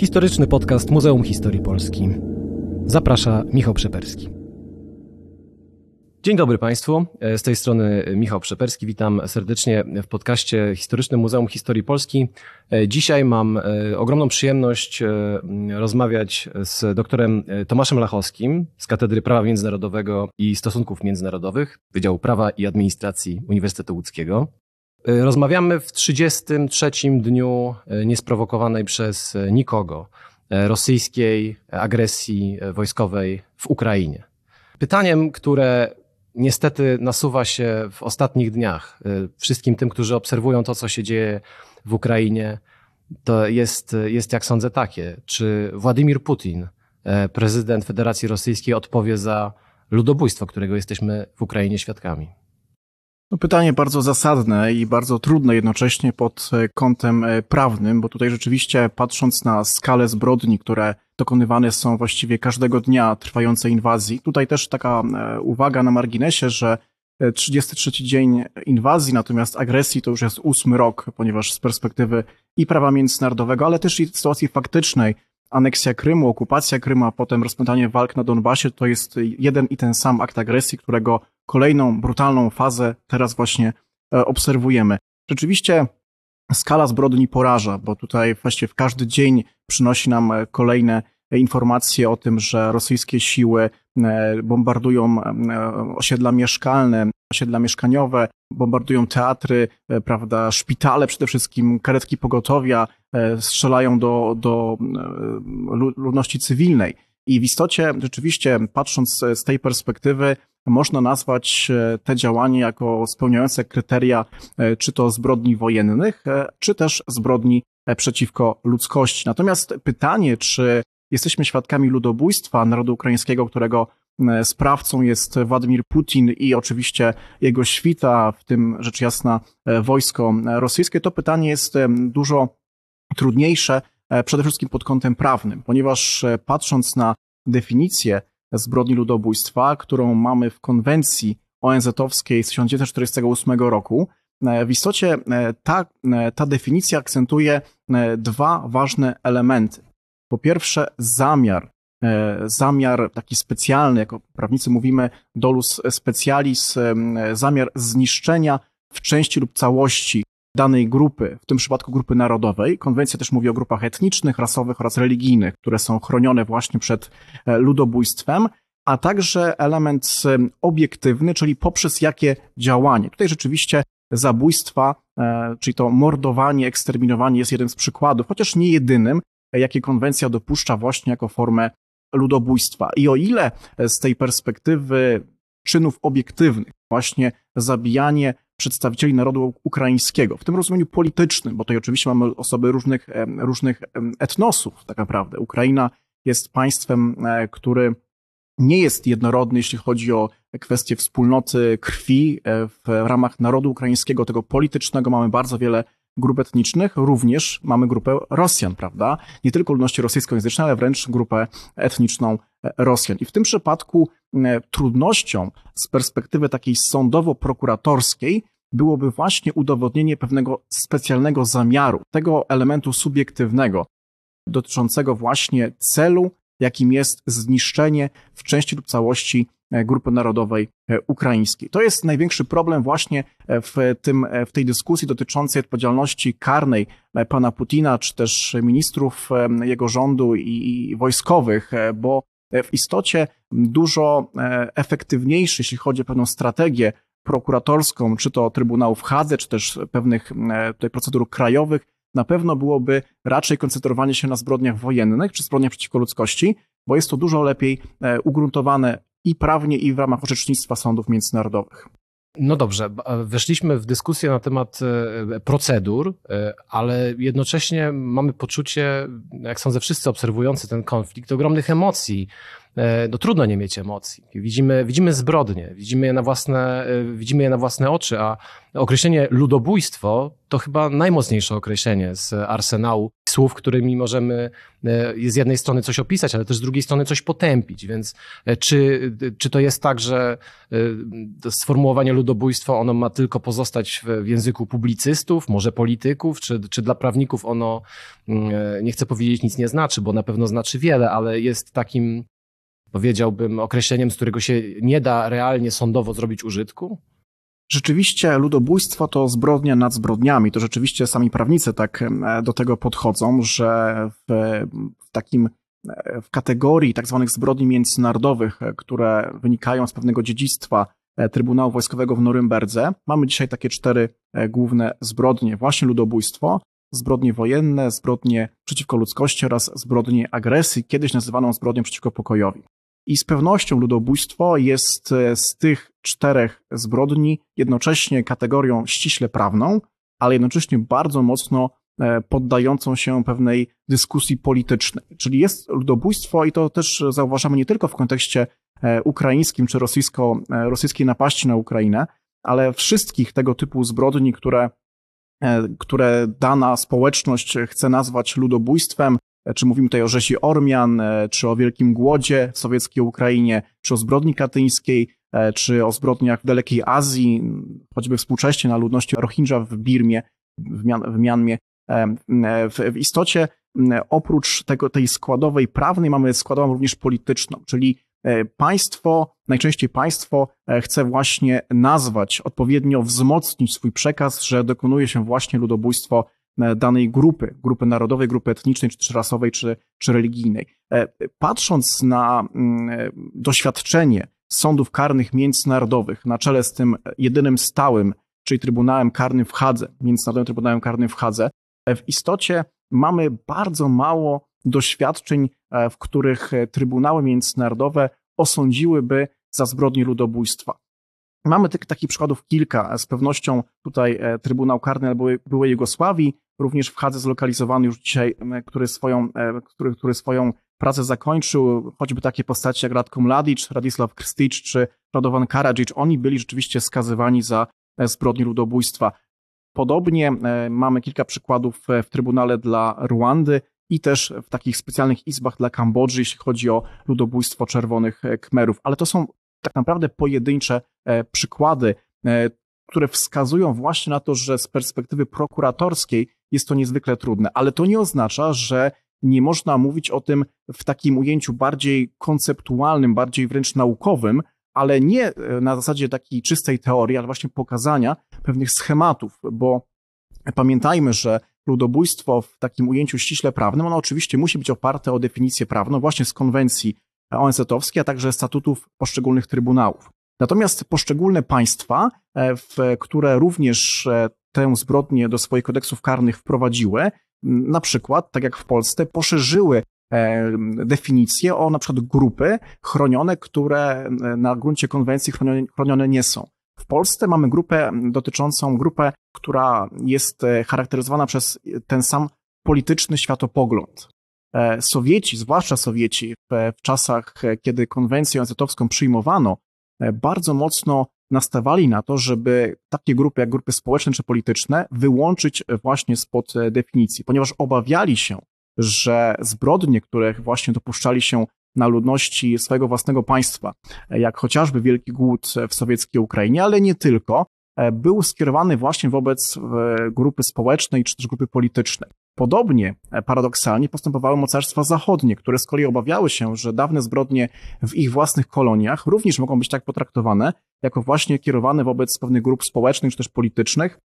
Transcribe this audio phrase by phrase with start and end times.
[0.00, 2.08] Historyczny podcast Muzeum Historii Polski.
[2.86, 4.28] Zaprasza Michał Przeperski.
[6.22, 7.06] Dzień dobry Państwu.
[7.36, 8.86] Z tej strony Michał Przeperski.
[8.86, 12.28] Witam serdecznie w podcaście Historycznym Muzeum Historii Polski.
[12.88, 13.62] Dzisiaj mam e,
[13.98, 15.08] ogromną przyjemność e,
[15.78, 22.66] rozmawiać z doktorem Tomaszem Lachowskim z Katedry Prawa Międzynarodowego i Stosunków Międzynarodowych Wydziału Prawa i
[22.66, 24.48] Administracji Uniwersytetu Łódzkiego.
[25.06, 27.74] E, rozmawiamy w 33 dniu
[28.06, 30.08] niesprowokowanej przez nikogo
[30.50, 34.24] rosyjskiej agresji wojskowej w Ukrainie.
[34.78, 35.94] Pytaniem, które
[36.34, 39.00] niestety nasuwa się w ostatnich dniach
[39.36, 41.40] wszystkim tym, którzy obserwują to, co się dzieje
[41.84, 42.58] w Ukrainie,
[43.24, 45.16] to jest, jest jak sądzę takie.
[45.26, 46.68] Czy Władimir Putin,
[47.04, 49.52] e, prezydent Federacji Rosyjskiej, odpowie za
[49.90, 52.28] ludobójstwo, którego jesteśmy w Ukrainie świadkami?
[53.30, 58.30] No pytanie bardzo zasadne i bardzo trudne jednocześnie pod e, kątem e, prawnym, bo tutaj
[58.30, 64.68] rzeczywiście patrząc na skalę zbrodni, które dokonywane są właściwie każdego dnia trwającej inwazji, tutaj też
[64.68, 66.78] taka e, uwaga na marginesie, że
[67.34, 72.24] 33 dzień inwazji, natomiast agresji to już jest ósmy rok, ponieważ z perspektywy
[72.56, 75.14] i prawa międzynarodowego, ale też i sytuacji faktycznej,
[75.50, 79.94] aneksja Krymu, okupacja Krymu, a potem rozpętanie walk na Donbasie, to jest jeden i ten
[79.94, 83.72] sam akt agresji, którego kolejną brutalną fazę teraz właśnie
[84.14, 84.98] e, obserwujemy.
[85.30, 85.86] Rzeczywiście
[86.52, 92.16] skala zbrodni poraża, bo tutaj właściwie w każdy dzień przynosi nam e, kolejne informacje o
[92.16, 95.20] tym, że rosyjskie siły e, bombardują
[95.96, 99.68] osiedla mieszkalne, osiedla mieszkaniowe, bombardują teatry,
[100.04, 102.88] prawda, szpitale przede wszystkim, karetki pogotowia,
[103.40, 104.76] strzelają do, do
[105.96, 106.94] ludności cywilnej.
[107.26, 113.64] I w istocie, rzeczywiście, patrząc z tej perspektywy, można nazwać e, te działania jako spełniające
[113.64, 114.24] kryteria
[114.58, 117.62] e, czy to zbrodni wojennych, e, czy też zbrodni
[117.96, 119.22] przeciwko ludzkości.
[119.26, 123.86] Natomiast pytanie, czy jesteśmy świadkami ludobójstwa narodu ukraińskiego, którego
[124.42, 129.40] sprawcą jest Władimir Putin i oczywiście jego świta, w tym rzecz jasna
[129.82, 132.48] wojsko rosyjskie, to pytanie jest dużo
[133.16, 133.82] trudniejsze,
[134.24, 137.14] przede wszystkim pod kątem prawnym, ponieważ patrząc na
[137.46, 138.22] definicję
[138.52, 144.08] zbrodni ludobójstwa, którą mamy w konwencji ONZ-owskiej z 1948 roku.
[144.46, 147.60] E, w istocie e, ta, e, ta definicja akcentuje
[148.18, 149.82] dwa ważne elementy.
[150.30, 151.70] Po pierwsze, zamiar,
[152.46, 156.74] zamiar taki specjalny, jako prawnicy mówimy dolus specialis,
[157.32, 158.60] zamiar zniszczenia
[158.92, 160.24] w części lub całości
[160.56, 162.78] danej grupy, w tym przypadku grupy narodowej.
[162.78, 167.10] Konwencja też mówi o grupach etnicznych, rasowych oraz religijnych, które są chronione właśnie przed
[167.46, 168.48] e, ludobójstwem,
[168.86, 170.22] a także element
[170.62, 173.10] obiektywny, czyli poprzez jakie działanie.
[173.10, 179.20] Tutaj rzeczywiście zabójstwa, e, czyli to mordowanie, eksterminowanie jest jeden z przykładów, chociaż nie jedynym,
[179.52, 181.70] jakie konwencja dopuszcza właśnie jako formę
[182.14, 182.90] ludobójstwa.
[182.96, 185.26] I o ile z tej perspektywy
[185.66, 192.36] czynów obiektywnych, właśnie zabijanie przedstawicieli narodu ukraińskiego, w tym rozumieniu politycznym, bo tutaj oczywiście mamy
[192.36, 193.06] osoby różnych,
[193.38, 193.82] różnych
[194.18, 195.38] etnosów, tak naprawdę.
[195.38, 195.90] Ukraina
[196.24, 197.94] jest państwem, e, który
[198.58, 200.30] nie jest jednorodny, jeśli chodzi o
[200.60, 202.40] kwestie wspólnoty krwi.
[202.44, 205.84] E, w ramach narodu ukraińskiego, tego politycznego, mamy bardzo wiele
[206.16, 209.18] grup etnicznych, również mamy grupę Rosjan, prawda?
[209.44, 211.46] Nie tylko ludności rosyjskojęzycznej, ale wręcz grupę
[211.76, 213.18] etniczną e, Rosjan.
[213.20, 221.44] I w tym przypadku e, trudnością z perspektywy takiej sądowo-prokuratorskiej byłoby właśnie udowodnienie pewnego specjalnego
[221.44, 223.86] zamiaru, tego elementu subiektywnego,
[224.48, 231.70] dotyczącego właśnie celu, jakim jest zniszczenie w części lub całości grupy narodowej e, ukraińskiej.
[231.70, 236.86] To jest największy problem właśnie e, w, tym, w tej dyskusji dotyczącej odpowiedzialności karnej
[237.28, 239.30] pana Putina, czy też ministrów
[239.62, 242.22] jego rządu i wojskowych, bo
[242.52, 244.30] w istocie dużo
[244.74, 250.32] efektywniejszy, jeśli chodzi o pewną strategię prokuratorską, czy to Trybunału w Hadze, czy też pewnych
[250.72, 255.98] tutaj procedur krajowych, na pewno byłoby raczej koncentrowanie się na zbrodniach wojennych, czy zbrodniach przeciwko
[255.98, 256.56] ludzkości,
[256.86, 257.78] bo jest to dużo lepiej
[258.24, 261.88] ugruntowane i prawnie, i w ramach orzecznictwa sądów międzynarodowych.
[262.38, 262.90] No dobrze,
[263.24, 264.78] weszliśmy w dyskusję na temat
[265.32, 269.08] e, procedur, e, ale jednocześnie mamy poczucie,
[269.40, 272.28] jak sądzę wszyscy obserwujący ten konflikt, ogromnych emocji
[273.10, 274.24] no trudno nie mieć emocji.
[274.34, 278.36] Widzimy, widzimy zbrodnie, widzimy je, na własne, widzimy je na własne oczy, a
[278.74, 284.50] określenie ludobójstwo to chyba najmocniejsze określenie z arsenału słów, którymi możemy
[285.26, 287.86] z jednej strony coś opisać, ale też z drugiej strony coś potępić.
[287.86, 288.14] Więc
[288.58, 290.38] czy, czy to jest tak, że
[291.50, 297.44] sformułowanie ludobójstwo ono ma tylko pozostać w języku publicystów, może polityków, czy, czy dla prawników
[297.44, 297.82] ono,
[298.28, 302.24] mm, nie chcę powiedzieć nic nie znaczy, bo na pewno znaczy wiele, ale jest takim,
[302.92, 306.98] powiedziałbym, określeniem, z którego się nie da realnie sądowo zrobić użytku?
[307.72, 310.52] Rzeczywiście ludobójstwo to zbrodnia nad zbrodniami.
[310.52, 312.04] To rzeczywiście sami prawnicy tak
[312.42, 313.96] do tego podchodzą, że
[314.28, 314.62] w,
[315.04, 315.48] w takim
[316.22, 320.86] w kategorii tak zwanych zbrodni międzynarodowych, które wynikają z pewnego dziedzictwa
[321.16, 322.92] E, Trybunału Wojskowego w Norymberdze.
[323.06, 325.56] Mamy dzisiaj takie cztery e, główne zbrodnie.
[325.56, 326.60] Właśnie ludobójstwo,
[326.92, 332.62] zbrodnie wojenne, zbrodnie przeciwko ludzkości oraz zbrodnie agresji, kiedyś nazywaną zbrodnią przeciwko pokojowi.
[333.06, 339.80] I z pewnością ludobójstwo jest e, z tych czterech zbrodni jednocześnie kategorią ściśle prawną,
[340.18, 341.70] ale jednocześnie bardzo mocno
[342.28, 345.04] poddającą się pewnej dyskusji politycznej.
[345.18, 348.46] Czyli jest ludobójstwo i to też zauważamy nie tylko w kontekście
[348.82, 352.06] E, ukraińskim czy rosyjsko, e, rosyjskiej napaści na Ukrainę,
[352.42, 354.70] ale wszystkich tego typu zbrodni, które,
[355.42, 359.18] e, które dana społeczność chce nazwać ludobójstwem,
[359.54, 363.96] czy mówimy tutaj o rzezi Ormian, czy o Wielkim Głodzie w sowieckiej Ukrainie, czy o
[363.96, 365.08] zbrodni katyńskiej,
[365.54, 367.42] czy o zbrodniach w dalekiej Azji,
[367.94, 370.22] choćby współcześnie na ludności Rohingya w Birmie,
[370.58, 371.58] w, Mian w Mianmie.
[372.70, 373.48] W, w istocie
[374.10, 380.80] oprócz tego, tej składowej prawnej mamy składową również polityczną, czyli E, państwo, najczęściej państwo e,
[380.80, 386.35] chce właśnie nazwać, odpowiednio wzmocnić swój przekaz, że dokonuje się właśnie ludobójstwo e,
[386.76, 390.66] danej grupy, grupy narodowej, grupy etnicznej, czy też rasowej, czy, czy religijnej.
[391.38, 398.14] Patrząc na mm, doświadczenie sądów karnych międzynarodowych na czele z tym jedynym stałym,
[398.44, 401.50] czyli Trybunałem Karnym w Hadze, Międzynarodowym Trybunałem Karnym w Hadze,
[401.88, 410.04] w istocie mamy bardzo mało doświadczeń, e, w których e, trybunały międzynarodowe osądziłyby za zbrodnie
[410.04, 410.78] ludobójstwa.
[411.44, 412.98] Mamy tych, takich przykładów kilka.
[412.98, 418.34] Z pewnością tutaj e, Trybunał Karny byłej, byłej Jugosławii, również w Hadze zlokalizowany już dzisiaj,
[418.66, 419.28] który swoją,
[419.64, 425.46] który, który swoją pracę zakończył, choćby takie postacie jak Radko Mladic, Radisław Krstić czy Radovan
[425.46, 427.66] Karadzic, oni byli rzeczywiście skazywani za
[427.98, 429.12] zbrodnie ludobójstwa.
[429.72, 430.32] Podobnie
[430.70, 433.60] mamy kilka przykładów w Trybunale dla Ruandy,
[433.90, 438.80] i też w takich specjalnych izbach dla Kambodży, jeśli chodzi o ludobójstwo czerwonych e, Kmerów.
[438.82, 439.26] Ale to są
[439.62, 441.94] tak naprawdę pojedyncze e, przykłady,
[442.26, 442.50] e,
[442.88, 447.48] które wskazują właśnie na to, że z perspektywy prokuratorskiej jest to niezwykle trudne.
[447.54, 448.90] Ale to nie oznacza, że
[449.22, 454.42] nie można mówić o tym w takim ujęciu bardziej konceptualnym, bardziej wręcz naukowym,
[454.74, 459.86] ale nie na zasadzie takiej czystej teorii, ale właśnie pokazania pewnych schematów, bo
[460.54, 465.66] pamiętajmy, że ludobójstwo w takim ujęciu ściśle prawnym, ono oczywiście musi być oparte o definicję
[465.66, 466.96] prawną właśnie z konwencji
[467.30, 470.10] ONZ-owskiej, a także statutów poszczególnych trybunałów.
[470.40, 477.10] Natomiast poszczególne państwa, e, które również e, tę zbrodnię do swoich kodeksów karnych wprowadziły,
[477.42, 479.82] na przykład, tak jak w Polsce, poszerzyły
[480.12, 485.32] e, definicje o na przykład grupy chronione, które na gruncie konwencji
[485.74, 486.46] chronione, nie są.
[486.78, 492.28] W Polsce mamy grupę dotyczącą grupę, która jest e, charakteryzowana przez ten sam
[492.62, 494.08] polityczny światopogląd.
[494.54, 499.56] E, Sowieci, zwłaszcza Sowieci, w, w czasach, e, kiedy konwencję ONZ-owską przyjmowano,
[500.12, 506.16] bardzo mocno nastawali na to, żeby takie grupy jak grupy społeczne czy polityczne wyłączyć właśnie
[506.16, 508.38] spod definicji, ponieważ obawiali się,
[508.78, 513.74] że zbrodnie, które właśnie dopuszczali się na ludności swojego własnego państwa,
[514.10, 517.46] jak chociażby Wielki Głód w sowieckiej Ukrainie, ale nie tylko,
[517.92, 519.60] był skierowany właśnie wobec e,
[520.10, 522.10] grupy społecznej czy też grupy politycznej.
[522.34, 527.48] Podobnie, e, paradoksalnie, postępowały mocarstwa zachodnie, które z kolei obawiały się, że dawne zbrodnie
[527.82, 530.52] w ich własnych koloniach również mogą być tak potraktowane,
[530.82, 533.98] jako właśnie kierowane wobec pewnych grup społecznych czy też politycznych,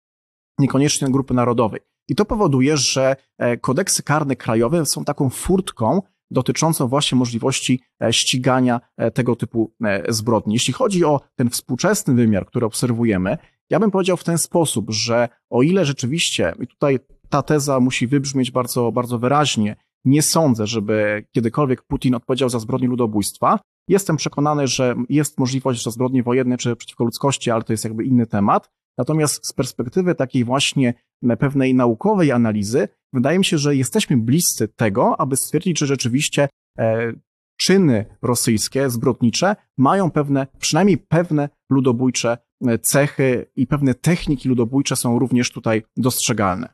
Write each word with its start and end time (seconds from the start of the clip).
niekoniecznie 0.59 1.09
grupy 1.09 1.33
narodowej. 1.33 1.79
I 2.09 2.15
to 2.15 2.25
powoduje, 2.25 2.77
że 2.77 3.15
e, 3.37 3.57
kodeksy 3.57 4.03
karne 4.03 4.35
krajowe 4.35 4.85
są 4.85 5.03
taką 5.03 5.29
furtką 5.29 6.01
dotyczącą 6.31 6.87
właśnie 6.87 7.17
możliwości 7.17 7.81
e, 8.03 8.13
ścigania 8.13 8.81
e, 8.97 9.11
tego 9.11 9.35
typu 9.35 9.73
e, 9.83 10.13
zbrodni. 10.13 10.53
Jeśli 10.53 10.73
chodzi 10.73 11.05
o 11.05 11.21
ten 11.35 11.49
współczesny 11.49 12.13
wymiar, 12.13 12.45
który 12.45 12.65
obserwujemy, 12.65 13.37
ja 13.71 13.79
bym 13.79 13.91
powiedział 13.91 14.17
w 14.17 14.23
ten 14.23 14.37
sposób, 14.37 14.85
że 14.89 15.29
o 15.49 15.61
ile 15.61 15.85
rzeczywiście, 15.85 16.53
i 16.59 16.67
tutaj 16.67 16.99
ta 17.29 17.41
teza 17.41 17.79
musi 17.79 18.07
wybrzmieć 18.07 18.51
bardzo, 18.51 18.91
bardzo 18.91 19.19
wyraźnie, 19.19 19.75
nie 20.05 20.21
sądzę, 20.21 20.67
żeby 20.67 21.25
kiedykolwiek 21.31 21.81
Putin 21.81 22.15
odpowiedział 22.15 22.49
za 22.49 22.59
zbrodnie 22.59 22.87
ludobójstwa. 22.87 23.59
Jestem 23.87 24.17
przekonany, 24.17 24.67
że 24.67 24.95
jest 25.09 25.39
możliwość, 25.39 25.83
że 25.83 25.91
zbrodnie 25.91 26.23
wojenne 26.23 26.57
czy 26.57 26.75
przeciwko 26.75 27.03
ludzkości, 27.03 27.51
ale 27.51 27.63
to 27.63 27.73
jest 27.73 27.83
jakby 27.83 28.05
inny 28.05 28.27
temat. 28.27 28.69
Natomiast 28.97 29.47
z 29.47 29.53
perspektywy 29.53 30.15
takiej 30.15 30.43
właśnie 30.43 30.93
pewnej 31.39 31.75
naukowej 31.75 32.31
analizy, 32.31 32.87
wydaje 33.13 33.39
mi 33.39 33.45
się, 33.45 33.57
że 33.57 33.75
jesteśmy 33.75 34.17
bliscy 34.17 34.67
tego, 34.67 35.19
aby 35.19 35.35
stwierdzić, 35.35 35.79
że 35.79 35.85
rzeczywiście 35.85 36.49
e, 36.79 37.13
czyny 37.61 38.05
rosyjskie, 38.21 38.89
zbrodnicze, 38.89 39.55
mają 39.77 40.11
pewne, 40.11 40.47
przynajmniej 40.59 40.97
pewne 40.97 41.49
ludobójcze 41.69 42.37
cechy 42.81 43.51
i 43.55 43.67
pewne 43.67 43.93
techniki 43.93 44.49
ludobójcze 44.49 44.95
są 44.95 45.19
również 45.19 45.51
tutaj 45.51 45.83
dostrzegalne. 45.97 46.73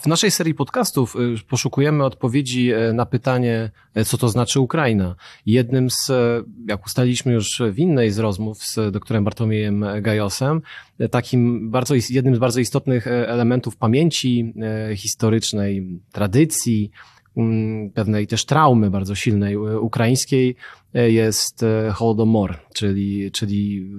W 0.00 0.06
naszej 0.06 0.30
serii 0.30 0.54
podcastów 0.54 1.16
y, 1.16 1.44
poszukujemy 1.48 2.04
odpowiedzi 2.04 2.72
e, 2.72 2.92
na 2.92 3.06
pytanie, 3.06 3.70
e, 3.94 4.04
co 4.04 4.18
to 4.18 4.28
znaczy 4.28 4.60
Ukraina. 4.60 5.14
Jednym 5.46 5.90
z, 5.90 6.10
e, 6.10 6.42
jak 6.68 6.86
ustaliliśmy 6.86 7.32
już 7.32 7.62
w 7.72 7.78
innej 7.78 8.10
z 8.10 8.18
rozmów 8.18 8.64
z 8.64 8.92
doktorem 8.92 9.24
Bartłomiejem 9.24 9.84
Gajosem, 10.00 10.62
takim 11.10 11.70
bardzo, 11.70 11.94
jednym 12.10 12.36
z 12.36 12.38
bardzo 12.38 12.60
istotnych 12.60 13.06
elementów 13.06 13.76
pamięci 13.76 14.54
historycznej, 14.96 16.00
tradycji, 16.12 16.90
pewnej 17.94 18.26
też 18.26 18.44
traumy 18.44 18.90
bardzo 18.90 19.14
silnej 19.14 19.56
ukraińskiej 19.56 20.56
jest 20.94 21.64
Holodomor, 21.92 22.58
czyli, 22.78 23.30
czyli 23.30 23.90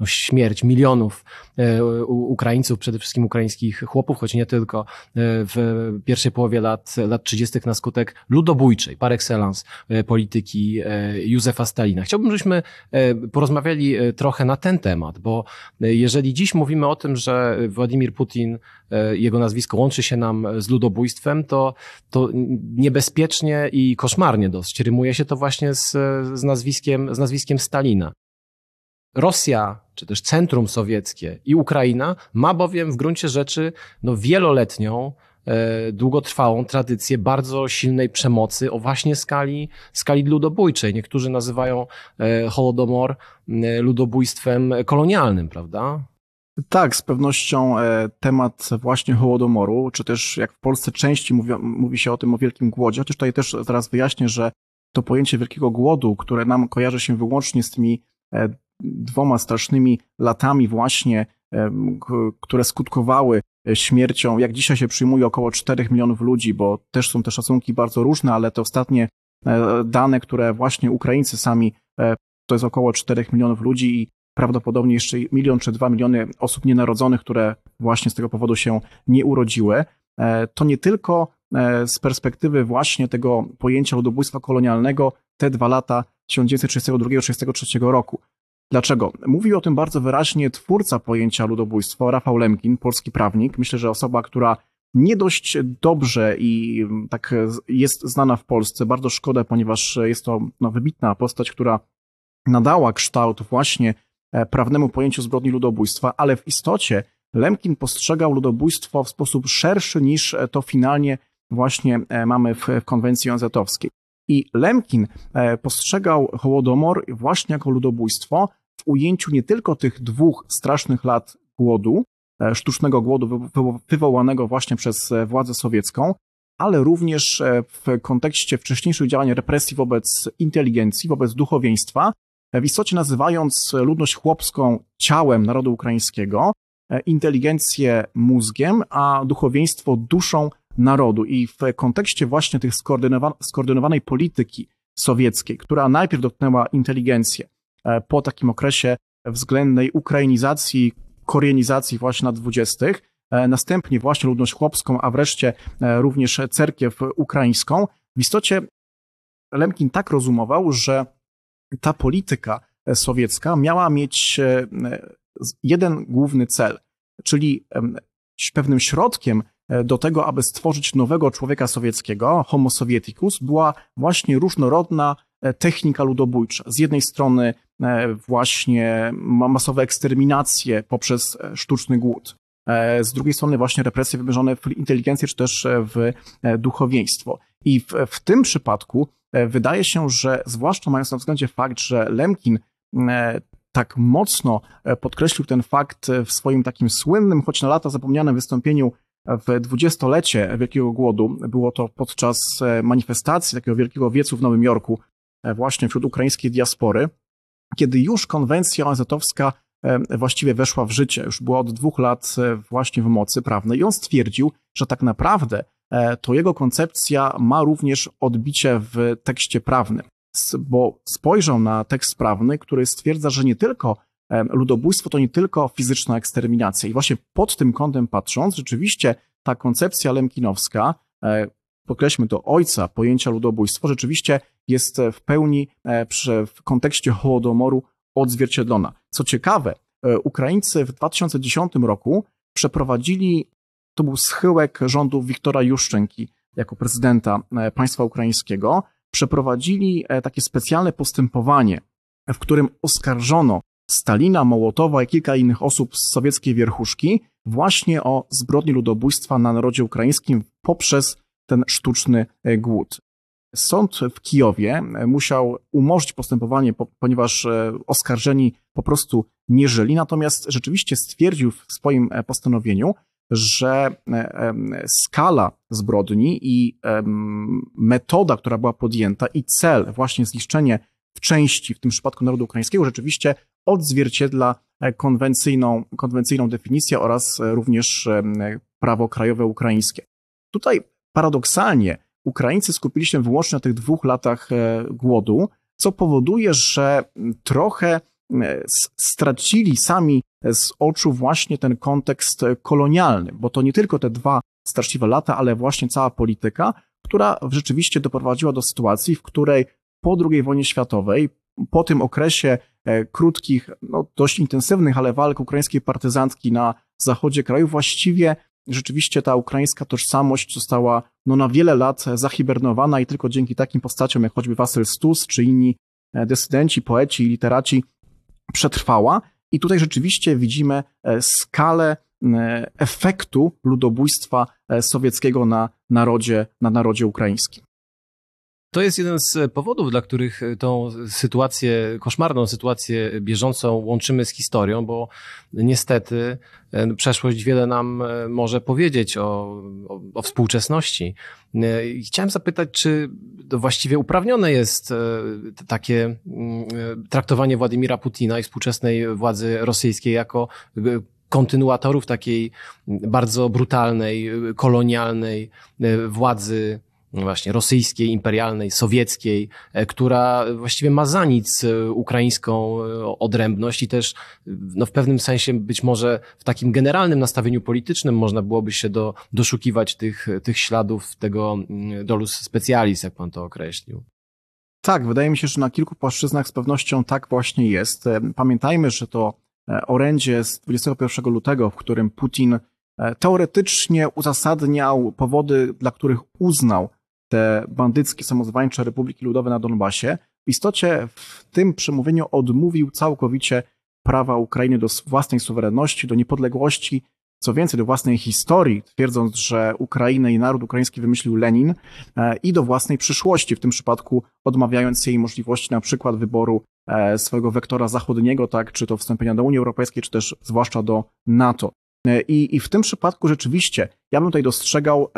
no, 0.00 0.06
śmierć 0.06 0.64
milionów 0.64 1.24
e, 1.58 1.84
Ukraińców, 2.04 2.78
przede 2.78 2.98
wszystkim 2.98 3.24
ukraińskich 3.24 3.80
chłopów, 3.80 4.16
choć 4.16 4.34
nie 4.34 4.46
tylko, 4.46 4.80
e, 4.80 4.84
w 5.14 5.56
pierwszej 6.04 6.32
połowie 6.32 6.60
lat, 6.60 6.96
lat 6.96 7.24
30. 7.24 7.58
na 7.66 7.74
skutek 7.74 8.14
ludobójczej, 8.28 8.96
par 8.96 9.12
excellence 9.12 9.64
e, 9.88 10.04
polityki 10.04 10.80
Józefa 11.24 11.66
Stalina. 11.66 12.02
Chciałbym, 12.02 12.30
żebyśmy 12.30 12.62
porozmawiali 13.32 13.96
trochę 14.16 14.44
na 14.44 14.56
ten 14.56 14.78
temat, 14.78 15.18
bo 15.18 15.44
jeżeli 15.80 16.34
dziś 16.34 16.54
mówimy 16.54 16.86
o 16.86 16.96
tym, 16.96 17.16
że 17.16 17.58
Władimir 17.68 18.14
Putin, 18.14 18.58
jego 19.12 19.38
nazwisko 19.38 19.76
łączy 19.76 20.02
się 20.02 20.16
nam 20.16 20.46
z 20.58 20.68
ludobójstwem, 20.68 21.44
to, 21.44 21.74
to 22.10 22.28
niebezpiecznie 22.76 23.68
i 23.72 23.96
koszmarnie 23.96 24.48
dosyć 24.48 24.80
rymuje 24.80 25.14
się 25.14 25.24
to 25.24 25.36
właśnie 25.36 25.74
z, 25.74 25.92
z, 26.36 26.42
nazwiskiem, 26.42 27.14
z 27.14 27.18
nazwiskiem 27.18 27.58
Stalina. 27.58 28.12
Rosja, 29.14 29.80
czy 29.94 30.06
też 30.06 30.20
centrum 30.20 30.68
sowieckie 30.68 31.38
i 31.44 31.54
Ukraina 31.54 32.16
ma 32.32 32.54
bowiem 32.54 32.92
w 32.92 32.96
gruncie 32.96 33.28
rzeczy 33.28 33.72
no, 34.02 34.16
wieloletnią, 34.16 35.12
e, 35.46 35.92
długotrwałą 35.92 36.64
tradycję 36.64 37.18
bardzo 37.18 37.68
silnej 37.68 38.08
przemocy 38.08 38.72
o 38.72 38.78
właśnie 38.78 39.16
skali, 39.16 39.68
skali 39.92 40.22
ludobójczej. 40.22 40.94
Niektórzy 40.94 41.30
nazywają 41.30 41.86
e, 42.18 42.48
Holodomor 42.48 43.16
ludobójstwem 43.80 44.74
kolonialnym, 44.86 45.48
prawda? 45.48 46.00
Tak, 46.68 46.96
z 46.96 47.02
pewnością 47.02 47.78
e, 47.78 48.08
temat 48.20 48.70
właśnie 48.80 49.14
Hołodomoru, 49.14 49.90
czy 49.90 50.04
też 50.04 50.36
jak 50.36 50.52
w 50.52 50.58
Polsce 50.58 50.92
częściej 50.92 51.36
mówi, 51.36 51.52
mówi 51.58 51.98
się 51.98 52.12
o 52.12 52.18
tym 52.18 52.34
o 52.34 52.38
Wielkim 52.38 52.70
Głodzie, 52.70 53.00
chociaż 53.00 53.16
tutaj 53.16 53.32
też 53.32 53.56
zaraz 53.60 53.88
wyjaśnię, 53.88 54.28
że 54.28 54.52
to 54.92 55.02
pojęcie 55.02 55.38
Wielkiego 55.38 55.70
Głodu, 55.70 56.16
które 56.16 56.44
nam 56.44 56.68
kojarzy 56.68 57.00
się 57.00 57.16
wyłącznie 57.16 57.62
z 57.62 57.70
tymi 57.70 58.02
e, 58.34 58.48
dwoma 58.80 59.38
strasznymi 59.38 60.00
latami 60.18 60.68
właśnie, 60.68 61.26
które 62.40 62.64
skutkowały 62.64 63.40
e, 63.68 63.76
śmiercią, 63.76 64.38
jak 64.38 64.52
dzisiaj 64.52 64.76
się 64.76 64.88
przyjmuje, 64.88 65.26
około 65.26 65.50
4 65.50 65.88
milionów 65.90 66.20
ludzi, 66.20 66.54
bo 66.54 66.78
też 66.90 67.10
są 67.10 67.22
te 67.22 67.30
szacunki 67.30 67.72
bardzo 67.72 68.02
różne, 68.02 68.34
ale 68.34 68.50
te 68.50 68.60
ostatnie 68.60 69.08
e, 69.46 69.84
dane, 69.84 70.20
które 70.20 70.52
właśnie 70.52 70.90
Ukraińcy 70.90 71.36
sami, 71.36 71.74
to 72.46 72.54
jest 72.54 72.64
około 72.64 72.92
4 72.92 73.26
milionów 73.32 73.60
ludzi 73.60 74.02
i 74.02 74.08
prawdopodobnie 74.36 74.94
jeszcze 74.94 75.16
milion 75.32 75.58
czy 75.58 75.72
dwa 75.72 75.88
miliony 75.88 76.26
osób 76.38 76.64
nienarodzonych, 76.64 77.20
które 77.20 77.56
właśnie 77.80 78.10
z 78.10 78.14
tego 78.14 78.28
powodu 78.28 78.56
się 78.56 78.80
nie 79.06 79.24
urodziły. 79.24 79.84
To 80.54 80.64
nie 80.64 80.78
tylko 80.78 81.28
z 81.86 81.98
perspektywy 81.98 82.64
właśnie 82.64 83.08
tego 83.08 83.44
pojęcia 83.58 83.96
ludobójstwa 83.96 84.40
kolonialnego 84.40 85.12
te 85.36 85.50
dwa 85.50 85.68
lata 85.68 86.04
1932-1933 86.32 87.90
roku. 87.90 88.20
Dlaczego? 88.70 89.12
Mówił 89.26 89.58
o 89.58 89.60
tym 89.60 89.74
bardzo 89.74 90.00
wyraźnie 90.00 90.50
twórca 90.50 90.98
pojęcia 90.98 91.46
ludobójstwa, 91.46 92.10
Rafał 92.10 92.36
Lemkin, 92.36 92.76
polski 92.76 93.10
prawnik. 93.10 93.58
Myślę, 93.58 93.78
że 93.78 93.90
osoba, 93.90 94.22
która 94.22 94.56
nie 94.94 95.16
dość 95.16 95.56
dobrze 95.82 96.36
i 96.38 96.84
tak 97.10 97.34
jest 97.68 98.02
znana 98.04 98.36
w 98.36 98.44
Polsce. 98.44 98.86
Bardzo 98.86 99.08
szkoda, 99.08 99.44
ponieważ 99.44 99.98
jest 100.02 100.24
to 100.24 100.40
no, 100.60 100.70
wybitna 100.70 101.14
postać, 101.14 101.50
która 101.50 101.80
nadała 102.46 102.92
kształt 102.92 103.42
właśnie 103.42 103.94
e, 104.32 104.46
prawnemu 104.46 104.88
pojęciu 104.88 105.22
zbrodni 105.22 105.50
ludobójstwa, 105.50 106.12
ale 106.16 106.36
w 106.36 106.46
istocie 106.46 107.02
Lemkin 107.34 107.76
postrzegał 107.76 108.32
ludobójstwo 108.32 109.04
w 109.04 109.08
sposób 109.08 109.46
szerszy 109.46 110.02
niż 110.02 110.36
to 110.50 110.62
finalnie 110.62 111.18
właśnie 111.52 112.00
e, 112.08 112.26
mamy 112.26 112.54
w 112.54 112.68
konwencji 112.84 113.30
ONZ-owskiej. 113.30 113.90
I 114.28 114.44
Lemkin 114.54 115.06
e, 115.34 115.58
postrzegał 115.58 116.28
Hołodomor 116.38 117.04
właśnie 117.08 117.52
jako 117.52 117.70
ludobójstwo 117.70 118.48
w 118.80 118.82
ujęciu 118.86 119.30
nie 119.30 119.42
tylko 119.42 119.76
tych 119.76 120.02
dwóch 120.02 120.44
strasznych 120.48 121.04
lat 121.04 121.36
głodu, 121.58 122.04
e, 122.42 122.54
sztucznego 122.54 123.02
głodu 123.02 123.48
wywołanego 123.88 124.48
właśnie 124.48 124.76
przez 124.76 125.12
władzę 125.26 125.54
sowiecką, 125.54 126.14
ale 126.58 126.78
również 126.78 127.42
w 127.68 128.00
kontekście 128.02 128.58
wcześniejszych 128.58 129.08
działań 129.08 129.34
represji 129.34 129.76
wobec 129.76 130.30
inteligencji, 130.38 131.08
wobec 131.08 131.34
duchowieństwa, 131.34 132.12
w 132.54 132.64
istocie 132.64 132.96
nazywając 132.96 133.72
ludność 133.72 134.14
chłopską 134.14 134.84
ciałem 134.98 135.46
narodu 135.46 135.72
ukraińskiego, 135.72 136.52
inteligencję 137.06 138.04
mózgiem, 138.14 138.82
a 138.90 139.24
duchowieństwo 139.26 139.96
duszą 139.96 140.50
narodu. 140.78 141.24
I 141.24 141.46
w 141.46 141.56
kontekście 141.76 142.26
właśnie 142.26 142.60
tych 142.60 142.72
skoordynowanej 143.40 144.00
polityki 144.00 144.68
sowieckiej, 144.98 145.58
która 145.58 145.88
najpierw 145.88 146.22
dotknęła 146.22 146.66
inteligencję 146.66 147.48
e, 147.84 148.00
po 148.00 148.22
takim 148.22 148.50
okresie 148.50 148.96
względnej 149.26 149.90
ukrainizacji, 149.90 150.92
koreanizacji 151.26 151.98
właśnie 151.98 152.26
lat 152.26 152.34
dwudziestych, 152.34 153.02
e, 153.30 153.48
następnie 153.48 154.00
właśnie 154.00 154.28
ludność 154.28 154.52
chłopską, 154.52 155.00
a 155.00 155.10
wreszcie 155.10 155.52
e, 155.80 156.02
również 156.02 156.40
cerkiew 156.50 156.98
ukraińską. 157.16 157.86
W 158.16 158.20
istocie 158.20 158.62
Lemkin 159.52 159.90
tak 159.90 160.10
rozumował, 160.10 160.72
że 160.72 161.06
ta 161.80 161.92
polityka 161.92 162.60
sowiecka 162.94 163.56
miała 163.56 163.90
mieć 163.90 164.40
jeden 165.62 166.04
główny 166.04 166.46
cel, 166.46 166.78
czyli 167.24 167.66
pewnym 168.50 168.80
środkiem 168.80 169.42
do 169.84 169.98
tego, 169.98 170.26
aby 170.26 170.42
stworzyć 170.42 170.94
nowego 170.94 171.30
człowieka 171.30 171.66
sowieckiego, 171.66 172.44
Homo 172.48 172.70
sovieticus, 172.70 173.38
była 173.38 173.74
właśnie 173.96 174.38
różnorodna 174.38 175.16
e, 175.42 175.54
technika 175.54 176.04
ludobójcza. 176.04 176.64
Z 176.66 176.78
jednej 176.78 177.02
strony 177.02 177.54
e, 177.82 178.14
właśnie 178.14 179.12
masowe 179.48 179.82
eksterminacje 179.82 180.82
poprzez 180.82 181.38
sztuczny 181.54 181.98
głód, 181.98 182.36
z 183.00 183.12
drugiej 183.12 183.34
strony 183.34 183.58
właśnie 183.58 183.82
represje 183.82 184.18
wymierzone 184.18 184.56
w 184.56 184.66
inteligencję 184.76 185.28
czy 185.28 185.36
też 185.36 185.66
w 185.94 186.12
duchowieństwo. 186.58 187.38
I 187.64 187.80
w, 187.80 187.86
w 188.06 188.20
tym 188.20 188.42
przypadku 188.42 189.08
wydaje 189.46 189.84
się, 189.84 190.10
że 190.10 190.42
zwłaszcza 190.46 190.90
mając 190.90 191.12
na 191.12 191.18
względzie 191.18 191.48
fakt, 191.48 191.80
że 191.80 192.06
Lemkin 192.10 192.58
tak 193.72 193.96
mocno 193.96 194.60
podkreślił 195.00 195.46
ten 195.46 195.62
fakt 195.62 196.06
w 196.26 196.32
swoim 196.32 196.62
takim 196.62 196.90
słynnym, 196.90 197.42
choć 197.42 197.62
na 197.62 197.68
lata 197.68 197.90
zapomnianym 197.90 198.34
wystąpieniu 198.34 198.92
w 199.26 199.60
dwudziestolecie 199.60 200.56
Wielkiego 200.58 200.92
Głodu. 200.92 201.36
Było 201.48 201.72
to 201.72 201.88
podczas 201.88 202.38
e, 202.62 202.82
manifestacji 202.82 203.56
takiego 203.56 203.76
wielkiego 203.76 204.10
wiecu 204.10 204.36
w 204.36 204.42
Nowym 204.42 204.62
Jorku, 204.62 204.98
e, 205.42 205.54
właśnie 205.54 205.88
wśród 205.88 206.04
ukraińskiej 206.04 206.50
diaspory, 206.50 207.08
kiedy 207.76 208.00
już 208.00 208.26
konwencja 208.26 208.86
ONZ-owska 208.86 209.52
e, 209.84 210.18
właściwie 210.18 210.54
weszła 210.54 210.84
w 210.84 210.90
życie, 210.90 211.22
już 211.22 211.42
była 211.42 211.58
od 211.58 211.72
dwóch 211.72 211.98
lat 211.98 212.36
właśnie 212.70 213.02
w 213.02 213.06
mocy 213.06 213.42
prawnej 213.42 213.78
i 213.78 213.84
on 213.84 213.92
stwierdził, 213.92 214.52
że 214.76 214.86
tak 214.86 215.02
naprawdę 215.02 215.64
to 216.20 216.34
jego 216.34 216.54
koncepcja 216.54 217.36
ma 217.38 217.62
również 217.62 218.10
odbicie 218.20 218.80
w 218.80 219.16
tekście 219.24 219.60
prawnym, 219.60 220.06
bo 220.58 220.98
spojrzał 221.04 221.58
na 221.58 221.84
tekst 221.84 222.18
prawny, 222.18 222.58
który 222.58 222.86
stwierdza, 222.86 223.30
że 223.30 223.44
nie 223.44 223.56
tylko 223.56 223.96
ludobójstwo 224.50 225.10
to 225.10 225.18
nie 225.18 225.28
tylko 225.28 225.68
fizyczna 225.68 226.16
eksterminacja. 226.16 226.88
I 226.88 226.92
właśnie 226.92 227.16
pod 227.32 227.56
tym 227.56 227.72
kątem 227.72 228.08
patrząc, 228.08 228.56
rzeczywiście 228.56 229.14
ta 229.42 229.54
koncepcja 229.54 230.12
lemkinowska, 230.12 230.94
e, 231.24 231.46
podkreślmy 231.86 232.28
to, 232.28 232.42
ojca 232.42 232.88
pojęcia 232.88 233.30
ludobójstwo, 233.30 233.88
rzeczywiście 233.88 234.40
jest 234.68 234.98
w 235.12 235.20
pełni 235.20 235.68
e, 235.84 236.06
w 236.46 236.62
kontekście 236.62 237.10
Hołodomoru 237.10 237.82
odzwierciedlona. 238.14 238.92
Co 239.10 239.24
ciekawe, 239.24 239.74
e, 240.02 240.18
Ukraińcy 240.18 240.84
w 240.84 240.92
2010 240.92 241.86
roku 241.86 242.24
przeprowadzili, 242.54 243.48
to 243.94 244.04
był 244.04 244.16
schyłek 244.16 244.78
rządów 244.86 245.26
Wiktora 245.26 245.62
Juszczenki 245.62 246.28
jako 246.56 246.76
prezydenta 246.76 247.40
państwa 247.74 248.04
ukraińskiego, 248.04 248.82
przeprowadzili 249.10 250.04
takie 250.22 250.40
specjalne 250.40 250.92
postępowanie, 250.92 251.80
w 252.28 252.38
którym 252.38 252.68
oskarżono 252.82 253.60
Stalina, 253.90 254.44
Mołotowa 254.44 255.02
i 255.02 255.06
kilka 255.06 255.36
innych 255.36 255.62
osób 255.62 255.96
z 255.96 256.12
sowieckiej 256.12 256.54
wierchuszki 256.54 257.20
właśnie 257.46 258.02
o 258.02 258.26
zbrodni 258.30 258.72
ludobójstwa 258.72 259.38
na 259.38 259.52
narodzie 259.52 259.84
ukraińskim 259.84 260.44
poprzez 260.62 261.16
ten 261.46 261.64
sztuczny 261.66 262.26
e, 262.44 262.58
głód. 262.58 263.00
Sąd 263.54 264.00
w 264.14 264.20
Kijowie 264.20 264.82
musiał 265.06 265.56
umorzyć 265.72 266.12
postępowanie, 266.12 266.72
ponieważ 266.98 267.46
oskarżeni 267.86 268.54
po 268.72 268.82
prostu 268.82 269.24
nie 269.48 269.68
żyli, 269.68 269.94
natomiast 269.94 270.46
rzeczywiście 270.48 270.96
stwierdził 270.96 271.50
w 271.50 271.64
swoim 271.68 272.10
postanowieniu, 272.26 272.94
że 273.30 273.96
skala 274.86 275.52
zbrodni 275.70 276.38
i 276.42 276.78
metoda, 277.74 278.36
która 278.36 278.58
była 278.58 278.72
podjęta 278.72 279.26
i 279.26 279.44
cel, 279.44 279.92
właśnie 279.92 280.26
zniszczenie 280.26 280.78
w 281.16 281.20
części, 281.20 281.74
w 281.74 281.80
tym 281.80 281.90
przypadku 281.90 282.24
narodu 282.24 282.44
ukraińskiego, 282.44 282.84
rzeczywiście 282.84 283.34
odzwierciedla 283.66 284.54
e, 284.80 284.92
konwencyjną, 284.92 285.84
konwencyjną 285.96 286.48
definicję 286.48 287.00
oraz 287.00 287.40
e, 287.40 287.54
również 287.54 288.06
e, 288.06 288.22
prawo 288.78 289.08
krajowe 289.08 289.46
ukraińskie. 289.46 290.02
Tutaj 290.50 290.80
paradoksalnie 291.12 291.98
Ukraińcy 292.24 292.72
skupili 292.72 293.06
się 293.06 293.22
wyłącznie 293.22 293.56
na 293.56 293.60
tych 293.60 293.74
dwóch 293.74 294.04
latach 294.04 294.48
głodu, 294.90 295.48
co 295.76 295.92
powoduje, 295.92 296.54
że 296.54 297.04
trochę 297.42 298.00
stracili 299.00 299.76
sami 299.76 300.22
z 300.52 300.72
oczu 300.78 301.12
właśnie 301.12 301.58
ten 301.58 301.76
kontekst 301.76 302.44
kolonialny, 302.62 303.32
bo 303.32 303.50
to 303.50 303.62
nie 303.62 303.72
tylko 303.72 303.98
te 303.98 304.10
dwa 304.10 304.40
straszliwe 304.68 305.06
lata, 305.06 305.36
ale 305.36 305.56
właśnie 305.56 305.88
cała 305.88 306.10
polityka, 306.10 306.74
która 307.04 307.36
rzeczywiście 307.50 308.00
doprowadziła 308.00 308.52
do 308.52 308.62
sytuacji, 308.62 309.14
w 309.14 309.22
której 309.22 309.64
po 310.00 310.16
II 310.30 310.42
wojnie 310.42 310.64
światowej, 310.64 311.28
po 311.70 311.84
tym 311.84 312.02
okresie 312.02 312.58
krótkich, 313.12 313.70
no 313.82 314.06
dość 314.16 314.38
intensywnych, 314.38 314.98
ale 314.98 315.12
walk 315.12 315.40
ukraińskiej 315.40 315.80
partyzantki 315.80 316.52
na 316.52 316.74
zachodzie 316.98 317.42
kraju, 317.42 317.68
właściwie 317.68 318.36
rzeczywiście 318.66 319.22
ta 319.22 319.36
ukraińska 319.36 319.84
tożsamość 319.84 320.54
została 320.54 321.02
no, 321.26 321.36
na 321.36 321.48
wiele 321.48 321.74
lat 321.74 322.04
zahibernowana 322.14 323.00
i 323.00 323.06
tylko 323.06 323.28
dzięki 323.28 323.54
takim 323.54 323.80
postaciom 323.80 324.22
jak 324.22 324.32
choćby 324.32 324.54
Wasyl 324.54 324.84
Stus 324.84 325.26
czy 325.26 325.44
inni 325.44 325.76
e, 326.14 326.26
desydenci, 326.26 326.82
poeci 326.82 327.24
i 327.24 327.28
literaci 327.28 327.84
przetrwała. 328.52 329.22
I 329.52 329.60
tutaj 329.60 329.78
rzeczywiście 329.78 330.36
widzimy 330.36 330.82
e, 331.02 331.22
skalę 331.22 331.96
efektu 332.78 333.52
ludobójstwa 333.64 334.46
sowieckiego 334.80 335.46
na 335.46 335.68
narodzie, 335.90 336.46
na 336.60 336.70
narodzie 336.70 337.06
ukraińskim. 337.06 337.64
To 338.72 338.82
jest 338.82 338.98
jeden 338.98 339.18
z 339.18 339.52
powodów, 339.52 339.90
dla 339.90 340.02
których 340.02 340.40
tą 340.58 340.90
sytuację, 341.08 341.98
koszmarną 342.00 342.46
sytuację 342.46 343.10
bieżącą 343.20 343.72
łączymy 343.74 344.24
z 344.24 344.30
historią, 344.30 344.86
bo 344.86 345.08
niestety 345.52 346.38
e, 346.72 346.94
przeszłość 346.94 347.42
wiele 347.44 347.66
nam 347.66 348.02
e, 348.02 348.28
może 348.28 348.60
powiedzieć 348.60 349.16
o, 349.16 349.22
o, 349.88 350.00
o 350.14 350.22
współczesności. 350.22 351.14
E, 351.54 351.60
chciałem 352.06 352.30
zapytać, 352.30 352.68
czy 352.72 353.10
właściwie 353.50 353.98
uprawnione 353.98 354.52
jest 354.52 354.94
takie 355.66 356.16
mm, 356.26 356.66
traktowanie 357.10 357.56
Władimira 357.56 357.98
Putina 357.98 358.38
i 358.38 358.42
współczesnej 358.42 359.16
władzy 359.16 359.58
rosyjskiej 359.60 360.12
jako 360.12 360.48
kontynuatorów 361.28 362.06
takiej 362.06 362.50
bardzo 362.86 363.48
brutalnej, 363.48 364.30
kolonialnej 364.56 365.50
władzy 366.08 366.80
no 366.82 366.91
właśnie 367.12 367.52
rosyjskiej, 367.52 368.08
imperialnej, 368.08 368.70
sowieckiej, 368.70 369.48
e, 369.72 369.86
która 369.86 370.44
właściwie 370.56 370.90
ma 370.90 371.06
za 371.06 371.24
nic 371.24 371.64
e, 371.64 371.90
ukraińską 371.90 372.84
e, 372.84 373.18
odrębność 373.18 373.82
i 373.82 373.88
też 373.88 374.14
no, 374.46 374.86
w 374.86 374.90
pewnym 374.90 375.18
sensie 375.18 375.54
być 375.54 375.82
może 375.82 376.20
w 376.38 376.44
takim 376.44 376.72
generalnym 376.72 377.18
nastawieniu 377.18 377.60
politycznym 377.60 378.18
można 378.18 378.42
byłoby 378.42 378.72
się 378.72 378.88
do, 378.88 379.14
doszukiwać 379.32 379.96
tych, 379.96 380.26
tych 380.42 380.58
śladów 380.58 381.16
tego 381.16 381.58
mm, 381.70 382.06
dolus 382.06 382.34
specialis, 382.34 383.02
jak 383.02 383.14
pan 383.14 383.30
to 383.30 383.44
określił. 383.44 384.02
Tak, 384.84 385.06
wydaje 385.06 385.30
mi 385.30 385.38
się, 385.38 385.48
że 385.48 385.60
na 385.60 385.70
kilku 385.70 385.94
płaszczyznach 385.94 386.48
z 386.48 386.52
pewnością 386.52 387.04
tak 387.04 387.28
właśnie 387.28 387.70
jest. 387.70 388.04
Pamiętajmy, 388.34 388.90
że 388.90 389.06
to 389.06 389.34
orędzie 389.86 390.44
z 390.44 390.60
21 390.60 391.24
lutego, 391.24 391.70
w 391.70 391.76
którym 391.76 392.10
Putin 392.10 392.58
teoretycznie 393.18 394.08
uzasadniał 394.08 395.12
powody, 395.12 395.74
dla 395.80 395.90
których 395.90 396.18
uznał 396.38 396.88
te 397.32 397.64
bandyckie, 397.68 398.24
samozwańcze 398.24 398.84
republiki 398.84 399.24
ludowe 399.24 399.50
na 399.50 399.58
Donbasie, 399.58 400.18
w 400.46 400.50
istocie 400.50 401.08
w 401.14 401.44
tym 401.44 401.74
przemówieniu 401.74 402.24
odmówił 402.32 402.90
całkowicie 402.90 403.62
prawa 404.06 404.36
Ukrainy 404.36 404.78
do 404.78 404.86
własnej 405.06 405.40
suwerenności, 405.40 406.06
do 406.06 406.14
niepodległości, 406.14 407.02
co 407.38 407.54
więcej, 407.54 407.78
do 407.78 407.84
własnej 407.84 408.18
historii, 408.18 408.82
twierdząc, 408.82 409.36
że 409.36 409.74
Ukrainę 409.78 410.32
i 410.32 410.38
naród 410.38 410.62
ukraiński 410.62 411.00
wymyślił 411.00 411.36
Lenin 411.36 411.74
e, 412.16 412.36
i 412.36 412.52
do 412.52 412.62
własnej 412.62 412.98
przyszłości, 412.98 413.56
w 413.56 413.60
tym 413.60 413.70
przypadku 413.70 414.22
odmawiając 414.44 415.06
jej 415.06 415.18
możliwości 415.18 415.68
na 415.70 415.80
przykład 415.80 416.16
wyboru 416.16 416.62
e, 416.86 417.18
swojego 417.18 417.50
wektora 417.50 417.88
zachodniego, 417.88 418.48
tak, 418.48 418.72
czy 418.72 418.86
to 418.86 418.96
wstąpienia 418.96 419.34
do 419.34 419.42
Unii 419.42 419.58
Europejskiej, 419.58 420.02
czy 420.02 420.10
też 420.10 420.36
zwłaszcza 420.40 420.82
do 420.82 421.04
NATO. 421.26 421.72
E, 422.06 422.20
I, 422.20 422.56
I 422.56 422.60
w 422.60 422.68
tym 422.68 422.82
przypadku 422.82 423.28
rzeczywiście 423.28 423.88
ja 424.12 424.20
bym 424.20 424.28
tutaj 424.28 424.42
dostrzegał 424.42 425.08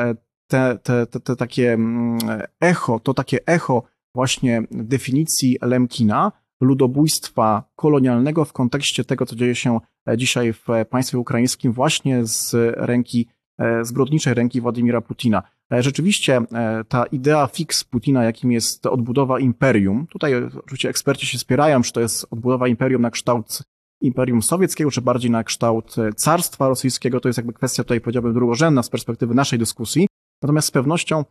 te, 0.55 0.79
te, 0.83 1.07
te, 1.07 1.21
te 1.21 1.37
takie 1.37 1.73
mm, 1.73 2.19
echo, 2.61 3.01
to 3.01 3.15
takie 3.15 3.39
echo 3.47 3.83
właśnie 4.15 4.63
definicji 4.71 5.59
Lemkina, 5.63 6.33
ludobójstwa 6.61 7.65
kolonialnego 7.77 8.45
w 8.45 8.53
kontekście 8.53 9.05
tego, 9.05 9.27
co 9.27 9.37
dzieje 9.37 9.55
się 9.55 9.81
dzisiaj 10.17 10.53
w 10.53 10.67
państwie 10.91 11.19
ukraińskim, 11.19 11.73
właśnie 11.73 12.27
z 12.27 12.55
ręki, 12.77 13.29
e, 13.59 13.85
zbrodniczej 13.85 14.35
ręki 14.35 14.61
Władimira 14.61 15.01
Putina. 15.01 15.43
E, 15.73 15.83
rzeczywiście 15.83 16.37
e, 16.37 16.85
ta 16.89 17.07
idea 17.07 17.47
fix 17.47 17.85
Putina, 17.85 18.25
jakim 18.25 18.53
jest 18.53 18.87
odbudowa 18.87 19.39
imperium, 19.39 20.07
tutaj 20.07 20.35
oczywiście 20.65 20.89
eksperci 20.89 21.27
się 21.27 21.39
spierają, 21.39 21.83
czy 21.83 21.93
to 21.93 22.01
jest 22.01 22.27
odbudowa 22.31 22.69
imperium 22.69 23.03
na 23.03 23.11
kształt 23.11 23.63
imperium 24.01 24.43
sowieckiego, 24.43 24.91
czy 24.91 25.01
bardziej 25.01 25.31
na 25.31 25.45
kształt 25.45 25.97
carstwa 26.17 26.69
rosyjskiego, 26.69 27.21
to 27.21 27.29
jest 27.29 27.37
jakby 27.37 27.53
kwestia 27.53 27.85
tutaj 27.85 28.01
powiedziałbym 28.01 28.35
drugorzędna 28.35 28.83
z 28.83 28.89
perspektywy 28.89 29.35
naszej 29.35 29.59
dyskusji. 29.59 30.07
Natomiast 30.45 30.69
z 30.69 30.71
pewnością 30.71 31.25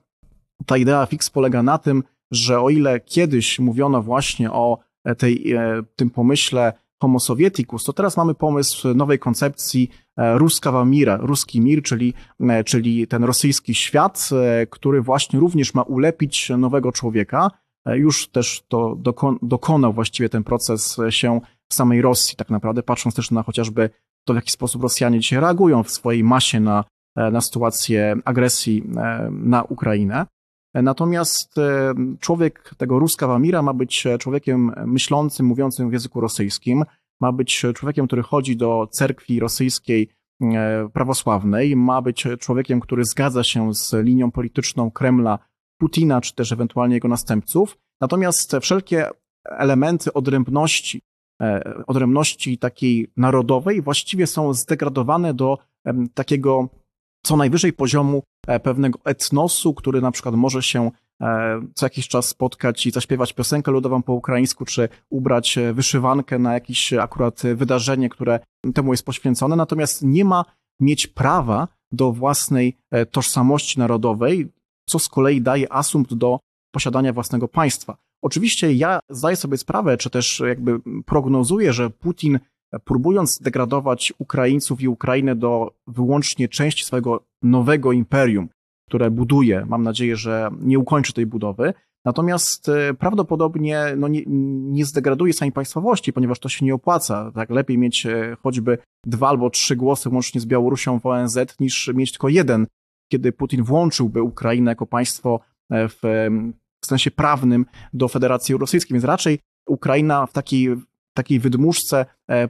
ta 0.65 0.77
idea 0.77 1.05
fix 1.05 1.29
polega 1.29 1.63
na 1.63 1.77
tym, 1.77 2.03
że 2.31 2.61
o 2.61 2.69
ile 2.69 2.99
kiedyś 2.99 3.59
mówiono 3.59 4.01
właśnie 4.01 4.51
o 4.51 4.79
e, 5.03 5.15
tej, 5.15 5.53
e, 5.53 5.83
tym 5.95 6.09
pomyśle 6.09 6.73
homo 7.01 7.19
sovieticus, 7.19 7.83
to 7.83 7.93
teraz 7.93 8.17
mamy 8.17 8.33
pomysł 8.33 8.93
nowej 8.93 9.19
koncepcji 9.19 9.89
e, 10.17 10.37
ruskawa 10.37 10.85
mira, 10.85 11.17
ruski 11.17 11.61
mir, 11.61 11.83
czyli, 11.83 12.13
czyli 12.65 13.07
ten 13.07 13.23
rosyjski 13.23 13.75
świat, 13.75 14.29
który 14.69 15.01
właśnie 15.01 15.39
również 15.39 15.73
ma 15.73 15.81
ulepić 15.81 16.49
nowego 16.49 16.91
człowieka. 16.91 17.51
Już 17.85 18.27
też 18.27 18.63
to 18.67 18.97
dokonał 19.41 19.93
właściwie 19.93 20.29
ten 20.29 20.43
proces 20.43 20.97
się 21.09 21.41
w 21.69 21.73
samej 21.73 22.01
Rosji, 22.01 22.35
tak 22.35 22.49
naprawdę, 22.49 22.83
patrząc 22.83 23.15
też 23.15 23.31
na 23.31 23.43
chociażby 23.43 23.89
to, 24.27 24.33
w 24.33 24.35
jaki 24.35 24.51
sposób 24.51 24.81
Rosjanie 24.81 25.19
dzisiaj 25.19 25.39
reagują 25.39 25.83
w 25.83 25.91
swojej 25.91 26.23
masie 26.23 26.59
na 26.59 26.83
na 27.15 27.41
sytuację 27.41 28.15
agresji 28.25 28.83
e, 28.97 29.29
na 29.31 29.63
Ukrainę. 29.63 30.25
Natomiast 30.73 31.57
e, 31.57 31.93
człowiek 32.19 32.71
tego 32.77 32.99
Ruska 32.99 33.27
Wamira 33.27 33.61
ma 33.61 33.73
być 33.73 34.07
człowiekiem 34.19 34.71
myślącym, 34.85 35.45
mówiącym 35.45 35.89
w 35.89 35.93
języku 35.93 36.21
rosyjskim, 36.21 36.83
ma 37.21 37.31
być 37.31 37.65
człowiekiem, 37.75 38.07
który 38.07 38.23
chodzi 38.23 38.57
do 38.57 38.87
cerkwi 38.91 39.39
rosyjskiej 39.39 40.09
prawosławnej, 40.93 41.75
ma 41.75 42.01
być 42.01 42.27
człowiekiem, 42.39 42.79
który 42.79 43.05
zgadza 43.05 43.43
się 43.43 43.73
z 43.73 43.93
linią 43.93 44.31
polityczną 44.31 44.91
Kremla, 44.91 45.39
Putina, 45.77 46.21
czy 46.21 46.35
też 46.35 46.51
ewentualnie 46.51 46.95
jego 46.95 47.07
następców. 47.07 47.77
Natomiast 48.01 48.55
wszelkie 48.61 49.09
elementy 49.45 50.13
odrębności, 50.13 51.01
odrębności 51.87 52.57
takiej 52.57 53.11
narodowej 53.17 53.81
właściwie 53.81 54.27
są 54.27 54.53
zdegradowane 54.53 55.33
do 55.33 55.57
takiego 56.13 56.69
co 57.23 57.37
najwyżej 57.37 57.73
poziomu 57.73 58.23
e, 58.47 58.59
pewnego 58.59 58.99
etnosu, 59.05 59.73
który 59.73 60.01
na 60.01 60.11
przykład 60.11 60.35
może 60.35 60.63
się 60.63 60.91
e, 61.21 61.61
co 61.73 61.85
jakiś 61.85 62.07
czas 62.07 62.27
spotkać 62.27 62.85
i 62.85 62.91
zaśpiewać 62.91 63.33
piosenkę 63.33 63.71
ludową 63.71 64.03
po 64.03 64.13
ukraińsku, 64.13 64.65
czy 64.65 64.89
ubrać 65.09 65.57
e, 65.57 65.73
wyszywankę 65.73 66.39
na 66.39 66.53
jakieś 66.53 66.93
akurat 66.93 67.41
wydarzenie, 67.55 68.09
które 68.09 68.39
temu 68.73 68.93
jest 68.93 69.05
poświęcone, 69.05 69.55
natomiast 69.55 70.01
nie 70.01 70.25
ma 70.25 70.45
mieć 70.79 71.07
prawa 71.07 71.67
do 71.91 72.11
własnej 72.11 72.77
tożsamości 73.11 73.79
narodowej, 73.79 74.51
co 74.89 74.99
z 74.99 75.09
kolei 75.09 75.41
daje 75.41 75.73
asumpt 75.73 76.13
do 76.13 76.39
posiadania 76.71 77.13
własnego 77.13 77.47
państwa. 77.47 77.97
Oczywiście 78.21 78.73
ja 78.73 78.99
zdaję 79.09 79.35
sobie 79.35 79.57
sprawę, 79.57 79.97
czy 79.97 80.09
też 80.09 80.43
jakby 80.47 80.79
prognozuję, 81.05 81.73
że 81.73 81.89
Putin 81.89 82.39
próbując 82.79 83.39
degradować 83.41 84.13
Ukraińców 84.17 84.81
i 84.81 84.87
Ukrainę 84.87 85.35
do 85.35 85.71
wyłącznie 85.87 86.47
części 86.49 86.85
swojego 86.85 87.23
nowego 87.41 87.91
imperium, 87.91 88.49
które 88.87 89.11
buduje. 89.11 89.65
Mam 89.65 89.83
nadzieję, 89.83 90.15
że 90.15 90.49
nie 90.59 90.79
ukończy 90.79 91.13
tej 91.13 91.25
budowy. 91.25 91.73
Natomiast 92.05 92.69
e, 92.69 92.93
prawdopodobnie 92.93 93.85
no 93.97 94.07
nie, 94.07 94.21
nie 94.71 94.85
zdegraduje 94.85 95.33
samej 95.33 95.51
państwowości, 95.51 96.13
ponieważ 96.13 96.39
to 96.39 96.49
się 96.49 96.65
nie 96.65 96.75
opłaca. 96.75 97.31
Tak 97.35 97.49
lepiej 97.49 97.77
mieć 97.77 98.05
e, 98.05 98.37
choćby 98.43 98.77
dwa 99.05 99.29
albo 99.29 99.49
trzy 99.49 99.75
głosy 99.75 100.09
łącznie 100.09 100.41
z 100.41 100.45
Białorusią 100.45 100.99
w 100.99 101.05
ONZ, 101.05 101.37
niż 101.59 101.91
mieć 101.93 102.11
tylko 102.11 102.29
jeden, 102.29 102.67
kiedy 103.11 103.31
Putin 103.31 103.63
włączyłby 103.63 104.21
Ukrainę 104.21 104.71
jako 104.71 104.85
państwo 104.85 105.39
e, 105.69 105.89
w 105.89 106.01
w 106.83 106.85
sensie 106.85 107.11
prawnym 107.11 107.65
do 107.93 108.07
Federacji 108.07 108.57
Rosyjskiej, 108.57 108.95
więc 108.95 109.05
raczej 109.05 109.39
Ukraina 109.67 110.25
w 110.25 110.33
takiej 110.33 110.67
takiej 111.13 111.39
wydmuszce 111.39 112.05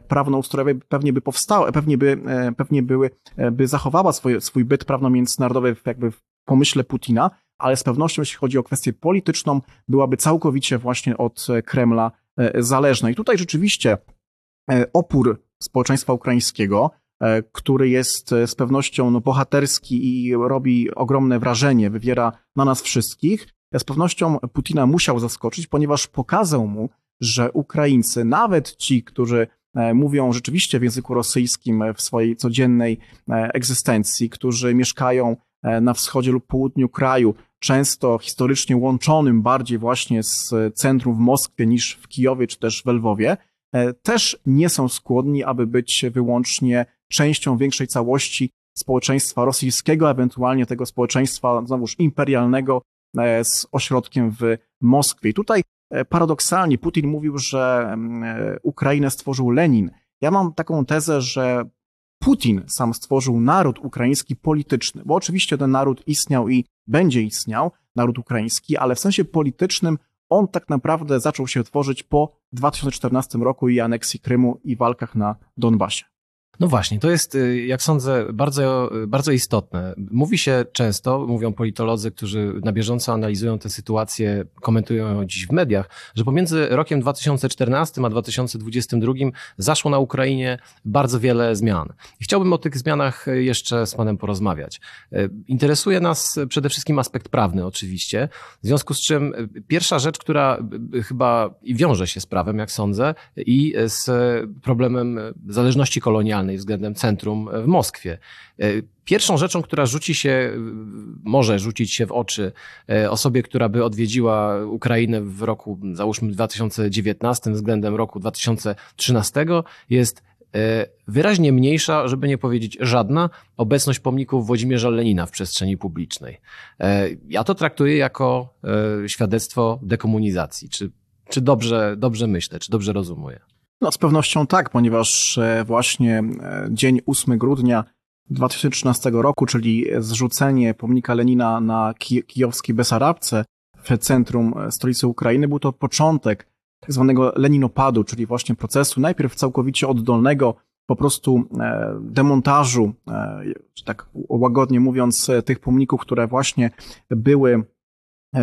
prawnoustrojowej 0.07 0.75
pewnie 0.75 1.13
by 1.13 1.21
powstała, 1.21 1.71
pewnie 1.71 1.97
by, 1.97 2.21
pewnie 2.57 2.83
były, 2.83 3.09
by 3.51 3.67
zachowała 3.67 4.13
swoje, 4.13 4.41
swój 4.41 4.65
byt 4.65 4.85
prawno-międzynarodowy 4.85 5.75
jakby 5.85 6.11
w 6.11 6.21
pomyśle 6.45 6.83
Putina, 6.83 7.31
ale 7.57 7.77
z 7.77 7.83
pewnością, 7.83 8.21
jeśli 8.21 8.37
chodzi 8.37 8.57
o 8.57 8.63
kwestię 8.63 8.93
polityczną, 8.93 9.61
byłaby 9.87 10.17
całkowicie 10.17 10.77
właśnie 10.77 11.17
od 11.17 11.47
Kremla 11.65 12.11
zależna. 12.55 13.09
I 13.09 13.15
tutaj 13.15 13.37
rzeczywiście 13.37 13.97
opór 14.93 15.43
społeczeństwa 15.63 16.13
ukraińskiego, 16.13 16.91
e, 17.19 17.43
który 17.43 17.89
jest 17.89 18.33
e, 18.33 18.47
z 18.47 18.55
pewnością 18.55 19.11
no, 19.11 19.21
bohaterski 19.21 20.25
i 20.25 20.35
robi 20.35 20.95
ogromne 20.95 21.39
wrażenie, 21.39 21.89
wywiera 21.89 22.31
na 22.55 22.65
nas 22.65 22.81
wszystkich. 22.81 23.47
E, 23.71 23.79
z 23.79 23.83
pewnością 23.83 24.39
Putina 24.53 24.85
musiał 24.85 25.19
zaskoczyć, 25.19 25.67
ponieważ 25.67 26.07
pokazał 26.07 26.67
mu, 26.67 26.89
że 27.21 27.51
Ukraińcy, 27.51 28.25
nawet 28.25 28.75
ci, 28.75 29.03
którzy 29.03 29.47
mówią 29.93 30.33
rzeczywiście 30.33 30.79
w 30.79 30.83
języku 30.83 31.13
rosyjskim 31.13 31.83
w 31.95 32.01
swojej 32.01 32.35
codziennej 32.35 32.97
egzystencji, 33.29 34.29
którzy 34.29 34.73
mieszkają 34.73 35.37
na 35.81 35.93
wschodzie 35.93 36.31
lub 36.31 36.47
południu 36.47 36.89
kraju, 36.89 37.35
często 37.59 38.17
historycznie 38.17 38.77
łączonym 38.77 39.41
bardziej 39.41 39.77
właśnie 39.77 40.23
z 40.23 40.53
centrum 40.75 41.15
w 41.15 41.19
Moskwie 41.19 41.65
niż 41.65 41.99
w 42.01 42.07
Kijowie 42.07 42.47
czy 42.47 42.59
też 42.59 42.83
w 42.83 42.87
Lwowie, 42.87 43.37
E, 43.73 43.93
też 43.93 44.37
nie 44.45 44.69
są 44.69 44.89
skłonni, 44.89 45.43
aby 45.43 45.67
być 45.67 46.05
wyłącznie 46.11 46.85
częścią 47.11 47.57
większej 47.57 47.87
całości 47.87 48.49
społeczeństwa 48.77 49.45
rosyjskiego, 49.45 50.09
ewentualnie 50.09 50.65
tego 50.65 50.85
społeczeństwa 50.85 51.63
znowuż 51.65 51.99
imperialnego 51.99 52.81
e, 53.17 53.43
z 53.43 53.67
ośrodkiem 53.71 54.31
w 54.31 54.57
Moskwie. 54.81 55.29
I 55.29 55.33
tutaj 55.33 55.61
e, 55.61 55.63
paradoksalnie 56.09 56.77
Putin 56.77 57.07
mówił, 57.07 57.37
że 57.37 57.95
Ukrainę 58.63 59.11
stworzył 59.11 59.49
Lenin. 59.49 59.91
Ja 60.21 60.31
mam 60.31 60.53
taką 60.53 60.85
tezę, 60.85 61.21
że 61.21 61.65
Putin 62.19 62.63
sam 62.67 62.93
stworzył 62.93 63.39
naród 63.39 63.79
ukraiński 63.79 64.35
polityczny, 64.35 65.01
bo 65.05 65.15
oczywiście 65.15 65.57
ten 65.57 65.71
naród 65.71 66.07
istniał 66.07 66.49
i 66.49 66.65
będzie 66.87 67.21
istniał, 67.21 67.71
naród 67.95 68.17
ukraiński, 68.17 68.77
ale 68.77 68.95
w 68.95 68.99
sensie 68.99 69.25
politycznym 69.25 69.97
on 70.29 70.47
tak 70.47 70.69
naprawdę 70.69 71.19
zaczął 71.19 71.47
się 71.47 71.63
tworzyć 71.63 72.03
po 72.03 72.39
2014 72.53 73.37
roku 73.37 73.69
i 73.69 73.79
aneksji 73.79 74.19
Krymu 74.19 74.59
i 74.63 74.75
walkach 74.75 75.15
na 75.15 75.35
Donbasie. 75.57 76.05
No 76.59 76.67
właśnie, 76.67 76.99
to 76.99 77.11
jest, 77.11 77.35
y, 77.35 77.65
jak 77.65 77.81
sądzę, 77.81 78.25
bardzo, 78.33 78.91
bardzo 79.07 79.31
istotne. 79.31 79.93
Mówi 80.11 80.37
się 80.37 80.65
często, 80.73 81.25
mówią 81.27 81.53
politolodzy, 81.53 82.11
którzy 82.11 82.53
na 82.63 82.71
bieżąco 82.71 83.13
analizują 83.13 83.59
tę 83.59 83.69
sytuację, 83.69 84.45
komentują 84.61 85.13
ją 85.13 85.25
dziś 85.25 85.47
w 85.47 85.51
mediach, 85.51 85.89
że 86.15 86.23
pomiędzy 86.23 86.67
rokiem 86.69 87.01
2014 87.01 88.01
a 88.05 88.09
2022 88.09 89.13
zaszło 89.57 89.91
na 89.91 89.99
Ukrainie 89.99 90.57
bardzo 90.85 91.19
wiele 91.19 91.55
zmian. 91.55 91.93
I 92.19 92.23
chciałbym 92.23 92.53
o 92.53 92.57
tych 92.57 92.77
zmianach 92.77 93.25
jeszcze 93.33 93.87
z 93.87 93.95
Panem 93.95 94.17
porozmawiać. 94.17 94.81
Y, 95.13 95.29
interesuje 95.47 95.99
nas 95.99 96.39
przede 96.49 96.69
wszystkim 96.69 96.99
aspekt 96.99 97.29
prawny, 97.29 97.65
oczywiście, 97.65 98.29
w 98.63 98.67
związku 98.67 98.93
z 98.93 99.01
czym 99.01 99.33
pierwsza 99.67 99.99
rzecz, 99.99 100.17
która 100.17 100.57
chyba 101.07 101.53
wiąże 101.63 102.07
się 102.07 102.21
z 102.21 102.25
prawem, 102.25 102.57
jak 102.57 102.71
sądzę, 102.71 103.15
i 103.37 103.73
z 103.85 104.09
problemem 104.61 105.19
zależności 105.47 106.01
kolonialnej, 106.01 106.42
względem 106.57 106.95
centrum 106.95 107.49
w 107.63 107.67
Moskwie. 107.67 108.17
E, 108.59 108.65
pierwszą 109.05 109.37
rzeczą, 109.37 109.61
która 109.61 109.85
rzuci 109.85 110.15
się, 110.15 110.51
może 111.23 111.59
rzucić 111.59 111.93
się 111.93 112.05
w 112.05 112.11
oczy 112.11 112.51
e, 112.89 113.11
osobie, 113.11 113.43
która 113.43 113.69
by 113.69 113.83
odwiedziła 113.83 114.65
Ukrainę 114.65 115.21
w 115.21 115.41
roku, 115.41 115.79
załóżmy 115.93 116.31
2019 116.31 117.51
względem 117.51 117.95
roku 117.95 118.19
2013 118.19 119.45
jest 119.89 120.23
e, 120.55 120.85
wyraźnie 121.07 121.51
mniejsza, 121.51 122.07
żeby 122.07 122.27
nie 122.27 122.37
powiedzieć 122.37 122.77
żadna, 122.81 123.29
obecność 123.57 123.99
pomników 123.99 124.47
Włodzimierza 124.47 124.89
Lenina 124.89 125.25
w 125.25 125.31
przestrzeni 125.31 125.77
publicznej. 125.77 126.41
Ja 127.27 127.43
to 127.43 127.55
traktuję 127.55 127.97
jako 127.97 128.53
świadectwo 129.07 129.79
dekomunizacji. 129.81 130.69
Czy, 130.69 130.91
czy 131.29 131.41
dobrze, 131.41 131.95
dobrze 131.97 132.27
myślę, 132.27 132.59
czy 132.59 132.71
dobrze 132.71 132.93
rozumuję? 132.93 133.52
No 133.83 133.91
z 133.91 133.97
pewnością 133.97 134.47
tak, 134.47 134.69
ponieważ 134.69 135.37
e, 135.37 135.63
właśnie 135.67 136.19
e, 136.19 136.67
dzień 136.71 136.99
8 137.05 137.37
grudnia 137.37 137.83
2013 138.29 139.09
roku, 139.13 139.45
czyli 139.45 139.85
zrzucenie 139.99 140.73
pomnika 140.73 141.13
Lenina 141.13 141.61
na 141.61 141.93
kijowskiej 142.27 142.75
Besarabce 142.75 143.45
w 143.83 143.97
centrum 143.97 144.53
e, 144.57 144.71
stolicy 144.71 145.07
Ukrainy, 145.07 145.47
był 145.47 145.59
to 145.59 145.73
początek 145.73 146.47
tak 146.79 146.93
zwanego 146.93 147.33
leninopadu, 147.35 148.03
czyli 148.03 148.25
właśnie 148.25 148.55
procesu 148.55 149.01
najpierw 149.01 149.35
całkowicie 149.35 149.87
oddolnego, 149.87 150.55
po 150.85 150.95
prostu 150.95 151.43
demontażu, 152.01 152.93
tak 153.85 154.09
łagodnie 154.13 154.79
mówiąc, 154.79 155.31
tych 155.45 155.59
pomników, 155.59 156.01
które 156.01 156.27
właśnie 156.27 156.71
były 157.09 157.63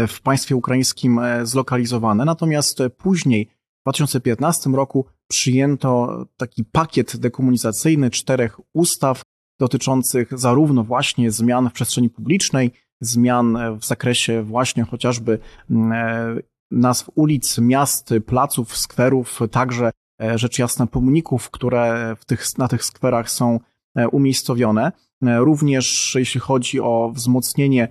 w 0.09 0.21
państwie 0.21 0.57
ukraińskim 0.57 1.21
zlokalizowane. 1.43 2.25
Natomiast 2.25 2.79
później 2.99 3.51
w 3.81 3.83
2015 3.83 4.71
roku 4.71 5.07
przyjęto 5.29 6.25
taki 6.37 6.65
pakiet 6.65 7.17
dekomunizacyjny 7.17 8.11
czterech 8.11 8.61
ustaw 8.75 9.23
dotyczących 9.61 10.39
zarówno 10.39 10.85
właśnie 10.85 11.31
zmian 11.31 11.71
w 11.71 11.73
przestrzeni 11.73 12.11
publicznej, 12.11 12.73
zmian 13.01 13.59
w 13.79 13.85
zakresie 13.85 14.43
właśnie 14.43 14.85
chociażby 14.85 15.39
mm, 15.71 15.93
e, 15.93 16.41
nazw 16.71 17.11
ulic, 17.15 17.59
miast, 17.59 18.15
placów, 18.27 18.77
skwerów, 18.77 19.41
także 19.51 19.91
e, 20.23 20.39
rzecz 20.39 20.59
jasna 20.59 20.87
pomników, 20.87 21.51
które 21.51 22.15
tych, 22.27 22.59
na 22.59 22.69
tych 22.69 22.85
skwerach 22.85 23.31
są 23.31 23.61
e, 23.97 24.09
umiejscowione. 24.09 24.93
Również 25.23 26.15
jeśli 26.19 26.41
chodzi 26.41 26.81
o 26.81 27.11
wzmocnienie 27.15 27.89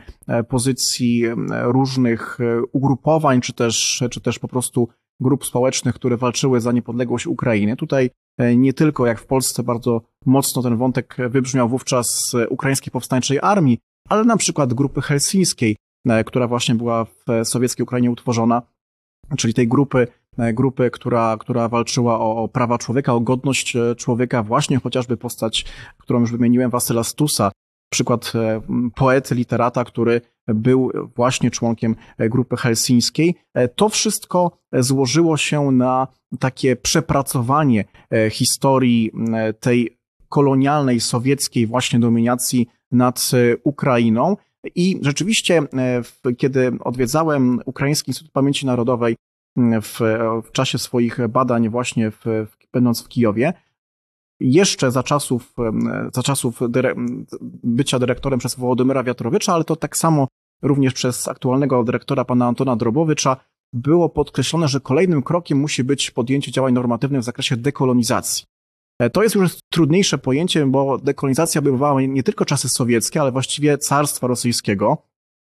pozycji 0.47 1.23
różnych 1.63 2.37
ugrupowań, 2.71 3.41
czy 3.41 3.53
też, 3.53 4.03
czy 4.11 4.21
też 4.21 4.39
po 4.39 4.47
prostu 4.47 4.87
grup 5.19 5.45
społecznych, 5.45 5.95
które 5.95 6.17
walczyły 6.17 6.61
za 6.61 6.71
niepodległość 6.71 7.27
Ukrainy. 7.27 7.75
Tutaj 7.75 8.09
e, 8.37 8.55
nie 8.55 8.73
tylko 8.73 9.05
jak 9.05 9.19
w 9.19 9.25
Polsce 9.25 9.63
bardzo 9.63 10.01
mocno 10.25 10.61
ten 10.61 10.77
wątek 10.77 11.17
wybrzmiał 11.29 11.69
wówczas 11.69 12.35
ukraińskiej 12.49 12.91
powstańczej 12.91 13.39
armii, 13.41 13.79
ale 14.09 14.23
na 14.23 14.37
przykład 14.37 14.73
grupy 14.73 15.01
helsińskiej, 15.01 15.75
e, 16.09 16.23
która 16.23 16.47
właśnie 16.47 16.75
była 16.75 17.05
w 17.05 17.25
sowieckiej 17.43 17.83
Ukrainie 17.83 18.11
utworzona, 18.11 18.61
czyli 19.37 19.53
tej 19.53 19.67
grupy, 19.67 20.07
e, 20.37 20.53
grupy 20.53 20.91
która, 20.91 21.37
która 21.39 21.69
walczyła 21.69 22.19
o, 22.19 22.43
o 22.43 22.47
prawa 22.47 22.77
człowieka, 22.77 23.13
o 23.13 23.19
godność 23.19 23.77
człowieka, 23.97 24.43
właśnie 24.43 24.79
chociażby 24.79 25.17
postać, 25.17 25.65
którą 25.97 26.19
już 26.19 26.31
wymieniłem, 26.31 26.71
Wasyla 26.71 27.03
Stusa, 27.03 27.51
przykład 27.89 28.33
poety, 28.95 29.35
literata, 29.35 29.83
który 29.83 30.21
był 30.53 30.91
właśnie 31.15 31.51
członkiem 31.51 31.95
e, 32.17 32.29
grupy 32.29 32.57
helsińskiej. 32.57 33.35
E, 33.53 33.67
to 33.67 33.89
wszystko 33.89 34.57
złożyło 34.73 35.37
się 35.37 35.71
na 35.71 36.07
takie 36.39 36.75
przepracowanie 36.75 37.85
e, 38.11 38.29
historii 38.29 39.11
tej 39.59 39.97
kolonialnej, 40.29 40.99
sowieckiej 40.99 41.67
właśnie 41.67 41.99
dominacji 41.99 42.67
nad 42.91 43.31
Ukrainą. 43.63 44.37
I 44.75 44.99
rzeczywiście, 45.01 45.61
kiedy 46.37 46.71
odwiedzałem 46.79 47.59
Ukraiński 47.65 48.09
Instytut 48.09 48.31
Pamięci 48.31 48.65
Narodowej 48.65 49.15
w, 49.81 49.99
w 50.45 50.51
czasie 50.51 50.77
swoich 50.77 51.27
badań 51.27 51.69
właśnie 51.69 52.11
w, 52.11 52.25
będąc 52.73 53.03
w 53.03 53.07
Kijowie, 53.07 53.53
jeszcze 54.39 54.91
za 54.91 55.03
czasów, 55.03 55.55
za 56.13 56.23
czasów 56.23 56.59
dyre, 56.69 56.95
bycia 57.63 57.99
dyrektorem 57.99 58.39
przez 58.39 58.55
Wołodymyra 58.55 59.03
Wiatrowicza, 59.03 59.53
ale 59.53 59.63
to 59.63 59.75
tak 59.75 59.97
samo 59.97 60.27
również 60.61 60.93
przez 60.93 61.27
aktualnego 61.27 61.83
dyrektora 61.83 62.25
pana 62.25 62.47
Antona 62.47 62.75
Drobowicza 62.75 63.37
było 63.73 64.09
podkreślone, 64.09 64.67
że 64.67 64.79
kolejnym 64.79 65.23
krokiem 65.23 65.57
musi 65.57 65.83
być 65.83 66.11
podjęcie 66.11 66.51
działań 66.51 66.73
normatywnych 66.73 67.21
w 67.21 67.25
zakresie 67.25 67.57
dekolonizacji. 67.57 68.45
E, 68.99 69.09
to 69.09 69.23
jest 69.23 69.35
już 69.35 69.57
trudniejsze 69.71 70.17
pojęcie, 70.17 70.65
bo 70.65 70.97
dekolonizacja 70.97 71.59
obejmowała 71.59 72.01
nie 72.01 72.23
tylko 72.23 72.45
czasy 72.45 72.69
sowieckie, 72.69 73.21
ale 73.21 73.31
właściwie 73.31 73.77
carstwa 73.77 74.27
rosyjskiego. 74.27 74.97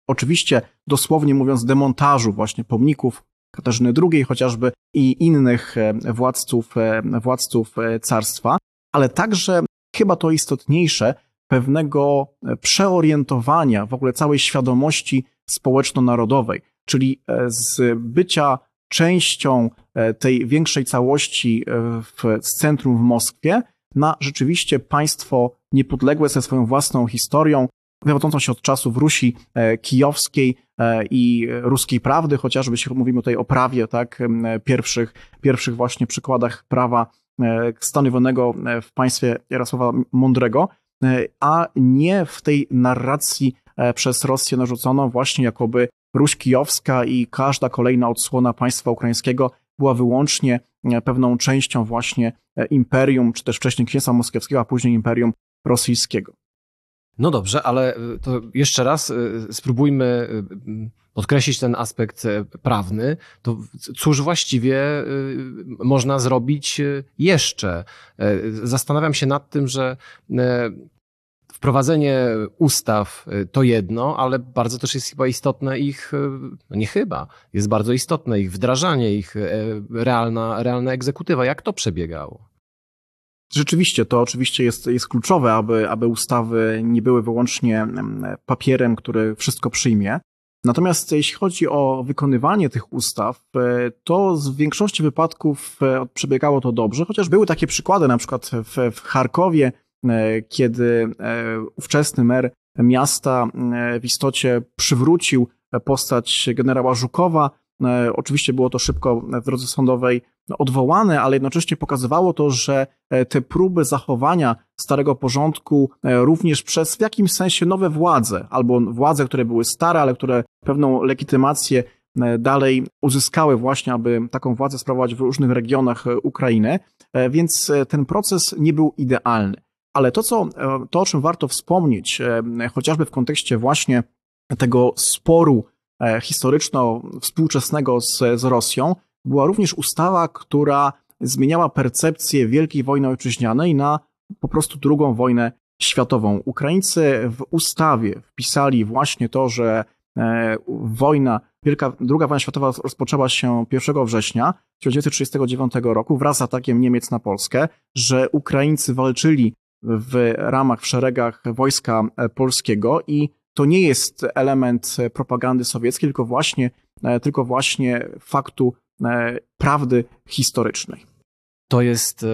Oczywiście, 0.07 0.61
dosłownie 0.87 1.35
mówiąc, 1.35 1.65
demontażu 1.65 2.33
właśnie 2.33 2.63
pomników 2.63 3.23
Katarzyny 3.51 3.93
II 4.11 4.23
chociażby 4.23 4.71
i 4.93 5.25
innych 5.25 5.77
e, 5.77 5.93
władców, 6.13 6.77
e, 6.77 7.01
władców 7.21 7.75
carstwa, 8.01 8.57
ale 8.95 9.09
także 9.09 9.61
chyba 9.95 10.15
to 10.15 10.31
istotniejsze, 10.31 11.13
pewnego 11.47 12.27
przeorientowania 12.61 13.85
w 13.85 13.93
ogóle 13.93 14.13
całej 14.13 14.39
świadomości 14.39 15.25
społeczno-narodowej, 15.49 16.61
czyli 16.87 17.21
e, 17.27 17.45
z 17.47 17.81
bycia 17.95 18.59
częścią 18.89 19.69
e, 19.95 20.13
tej 20.13 20.45
większej 20.45 20.85
całości 20.85 21.63
e, 21.67 22.01
w, 22.01 22.45
z 22.45 22.55
centrum 22.57 22.97
w 22.97 23.01
Moskwie 23.01 23.61
na 23.95 24.15
rzeczywiście 24.19 24.79
państwo 24.79 25.51
niepodległe 25.71 26.29
ze 26.29 26.41
swoją 26.41 26.65
własną 26.65 27.07
historią, 27.07 27.67
wywodzącą 28.05 28.39
się 28.39 28.51
od 28.51 28.61
czasów 28.61 28.97
Rusi 28.97 29.35
kijowskiej 29.81 30.57
i 31.11 31.47
ruskiej 31.61 31.99
prawdy, 31.99 32.37
chociażby 32.37 32.73
jeśli 32.73 32.95
mówimy 32.95 33.21
tutaj 33.21 33.35
o 33.35 33.45
prawie, 33.45 33.87
tak, 33.87 34.23
pierwszych, 34.63 35.13
pierwszych 35.41 35.75
właśnie 35.75 36.07
przykładach 36.07 36.65
prawa 36.67 37.07
stanowionego 37.79 38.53
w 38.81 38.93
państwie 38.93 39.35
Jarosława 39.49 39.91
Mądrego, 40.11 40.69
a 41.39 41.67
nie 41.75 42.25
w 42.25 42.41
tej 42.41 42.67
narracji 42.71 43.55
przez 43.95 44.25
Rosję 44.25 44.57
narzuconą 44.57 45.09
właśnie 45.09 45.45
jakoby 45.45 45.87
Ruś 46.15 46.35
Kijowska 46.35 47.05
i 47.05 47.27
każda 47.27 47.69
kolejna 47.69 48.09
odsłona 48.09 48.53
państwa 48.53 48.91
ukraińskiego 48.91 49.51
była 49.79 49.93
wyłącznie 49.93 50.59
e, 50.83 51.01
pewną 51.01 51.37
częścią 51.37 51.83
właśnie 51.83 52.33
e, 52.57 52.65
imperium, 52.65 53.33
czy 53.33 53.43
też 53.43 53.57
wcześniej 53.57 53.85
Księstwa 53.85 54.13
Moskiewskiego, 54.13 54.59
a 54.61 54.65
później 54.65 54.93
imperium 54.93 55.33
rosyjskiego. 55.65 56.33
No 57.17 57.31
dobrze, 57.31 57.63
ale 57.63 57.95
e, 57.95 57.99
to 58.21 58.41
jeszcze 58.53 58.83
raz 58.83 59.13
spróbujmy 59.51 60.29
podkreślić 61.13 61.59
ten 61.59 61.75
aspekt 61.75 62.23
prawny. 62.61 63.17
To 63.41 63.57
cóż 63.97 64.21
właściwie 64.21 64.83
można 65.65 66.19
zrobić 66.19 66.81
jeszcze? 67.17 67.83
Zastanawiam 68.63 69.13
się 69.13 69.25
nad 69.25 69.49
tym, 69.49 69.67
że 69.67 69.97
wprowadzenie 71.55 72.27
ustaw 72.57 73.25
y, 73.27 73.45
to 73.45 73.63
jedno, 73.63 74.17
ale 74.17 74.39
bardzo 74.39 74.79
też 74.79 74.95
jest 74.95 75.09
chyba 75.09 75.27
istotne 75.27 75.79
ich, 75.79 76.13
y, 76.13 76.17
no 76.69 76.75
nie 76.75 76.87
chyba, 76.87 77.27
jest 77.53 77.67
bardzo 77.69 77.93
istotne 77.93 78.39
ich 78.39 78.51
wdrażanie, 78.51 79.15
ich 79.15 79.35
e, 79.35 79.49
realna, 79.89 80.63
realna 80.63 80.91
egzekutywa. 80.91 81.45
Jak 81.45 81.61
to 81.61 81.73
przebiegało? 81.73 82.54
Rzeczywiście, 83.55 84.05
to 84.05 84.21
oczywiście 84.21 84.63
jest, 84.63 84.87
jest 84.87 85.07
kluczowe, 85.07 85.53
aby, 85.53 85.89
aby 85.89 86.07
ustawy 86.07 86.81
nie 86.83 87.01
były 87.01 87.21
wyłącznie 87.23 87.87
papierem, 88.45 88.95
który 88.95 89.35
wszystko 89.35 89.69
przyjmie. 89.69 90.19
Natomiast 90.63 91.11
jeśli 91.11 91.35
chodzi 91.35 91.67
o 91.67 92.03
wykonywanie 92.07 92.69
tych 92.69 92.93
ustaw, 92.93 93.45
e, 93.55 93.91
to 94.03 94.35
w 94.35 94.55
większości 94.55 95.03
wypadków 95.03 95.77
e, 95.81 96.05
przebiegało 96.13 96.61
to 96.61 96.71
dobrze, 96.71 97.05
chociaż 97.05 97.29
były 97.29 97.45
takie 97.45 97.67
przykłady, 97.67 98.07
na 98.07 98.17
przykład 98.17 98.51
w, 98.63 98.91
w 98.95 99.01
Charkowie, 99.01 99.71
E, 100.09 100.41
kiedy 100.41 101.11
ówczesny 101.75 102.23
mer 102.23 102.51
miasta 102.77 103.47
w 103.99 104.05
istocie 104.05 104.61
przywrócił 104.75 105.47
postać 105.85 106.49
generała 106.53 106.93
Żukowa. 106.93 107.49
Oczywiście 108.13 108.53
było 108.53 108.69
to 108.69 108.79
szybko 108.79 109.21
w 109.21 109.45
drodze 109.45 109.67
sądowej 109.67 110.21
odwołane, 110.59 111.21
ale 111.21 111.35
jednocześnie 111.35 111.77
pokazywało 111.77 112.33
to, 112.33 112.49
że 112.49 112.87
te 113.29 113.41
próby 113.41 113.85
zachowania 113.85 114.55
starego 114.79 115.15
porządku 115.15 115.89
również 116.03 116.63
przez 116.63 116.95
w 116.95 116.99
jakimś 116.99 117.31
sensie 117.31 117.65
nowe 117.65 117.89
władze, 117.89 118.47
albo 118.49 118.79
władze, 118.79 119.25
które 119.25 119.45
były 119.45 119.65
stare, 119.65 120.01
ale 120.01 120.13
które 120.13 120.43
pewną 120.65 121.03
legitymację 121.03 121.83
dalej 122.39 122.87
uzyskały 123.01 123.57
właśnie, 123.57 123.93
aby 123.93 124.27
taką 124.31 124.55
władzę 124.55 124.77
sprawować 124.77 125.15
w 125.15 125.19
różnych 125.19 125.51
regionach 125.51 126.05
Ukrainy, 126.23 126.79
więc 127.29 127.71
ten 127.89 128.05
proces 128.05 128.55
nie 128.57 128.73
był 128.73 128.93
idealny. 128.97 129.65
Ale 129.95 130.11
to, 130.11 130.23
co, 130.23 130.49
e, 130.57 130.85
to, 130.89 130.99
o 130.99 131.05
czym 131.05 131.21
warto 131.21 131.47
wspomnieć, 131.47 132.21
e, 132.21 132.69
chociażby 132.73 133.05
w 133.05 133.11
kontekście 133.11 133.57
właśnie 133.57 134.03
tego 134.57 134.93
sporu 134.95 135.65
e, 136.01 136.21
historyczno-współczesnego 136.21 138.01
z, 138.01 138.39
z 138.39 138.43
Rosją, 138.43 138.95
była 139.25 139.45
również 139.45 139.73
ustawa, 139.73 140.27
która 140.27 140.93
zmieniała 141.21 141.69
percepcję 141.69 142.47
Wielkiej 142.47 142.83
Wojny 142.83 143.07
Ojczyźnianej 143.07 143.75
na 143.75 143.99
po 144.39 144.47
prostu 144.47 144.77
drugą 144.77 145.13
wojnę 145.13 145.51
światową. 145.81 146.41
Ukraińcy 146.45 147.29
w 147.29 147.43
ustawie 147.51 148.21
wpisali 148.21 148.85
właśnie 148.85 149.29
to, 149.29 149.49
że 149.49 149.85
wojna, 150.83 151.39
Wielka, 151.63 151.93
druga 151.99 152.27
wojna 152.27 152.39
światowa 152.39 152.71
rozpoczęła 152.83 153.29
się 153.29 153.65
1 153.71 154.05
września 154.05 154.53
1939 154.79 155.73
roku 155.83 156.17
wraz 156.17 156.37
z 156.37 156.41
atakiem 156.41 156.81
Niemiec 156.81 157.11
na 157.11 157.19
Polskę, 157.19 157.67
że 157.95 158.29
Ukraińcy 158.29 158.93
walczyli 158.93 159.53
w 159.83 160.33
ramach, 160.37 160.81
w 160.81 160.87
szeregach 160.87 161.43
wojska 161.45 162.03
polskiego 162.35 163.01
i 163.07 163.29
to 163.55 163.65
nie 163.65 163.81
jest 163.81 164.25
element 164.35 164.97
propagandy 165.13 165.65
sowieckiej, 165.65 166.07
tylko 166.07 166.25
właśnie, 166.25 166.71
tylko 167.21 167.45
właśnie 167.45 168.07
faktu 168.19 168.73
e, 169.05 169.37
prawdy 169.57 170.03
historycznej. 170.27 171.15
To 171.67 171.81
jest 171.81 172.23
e, 172.23 172.27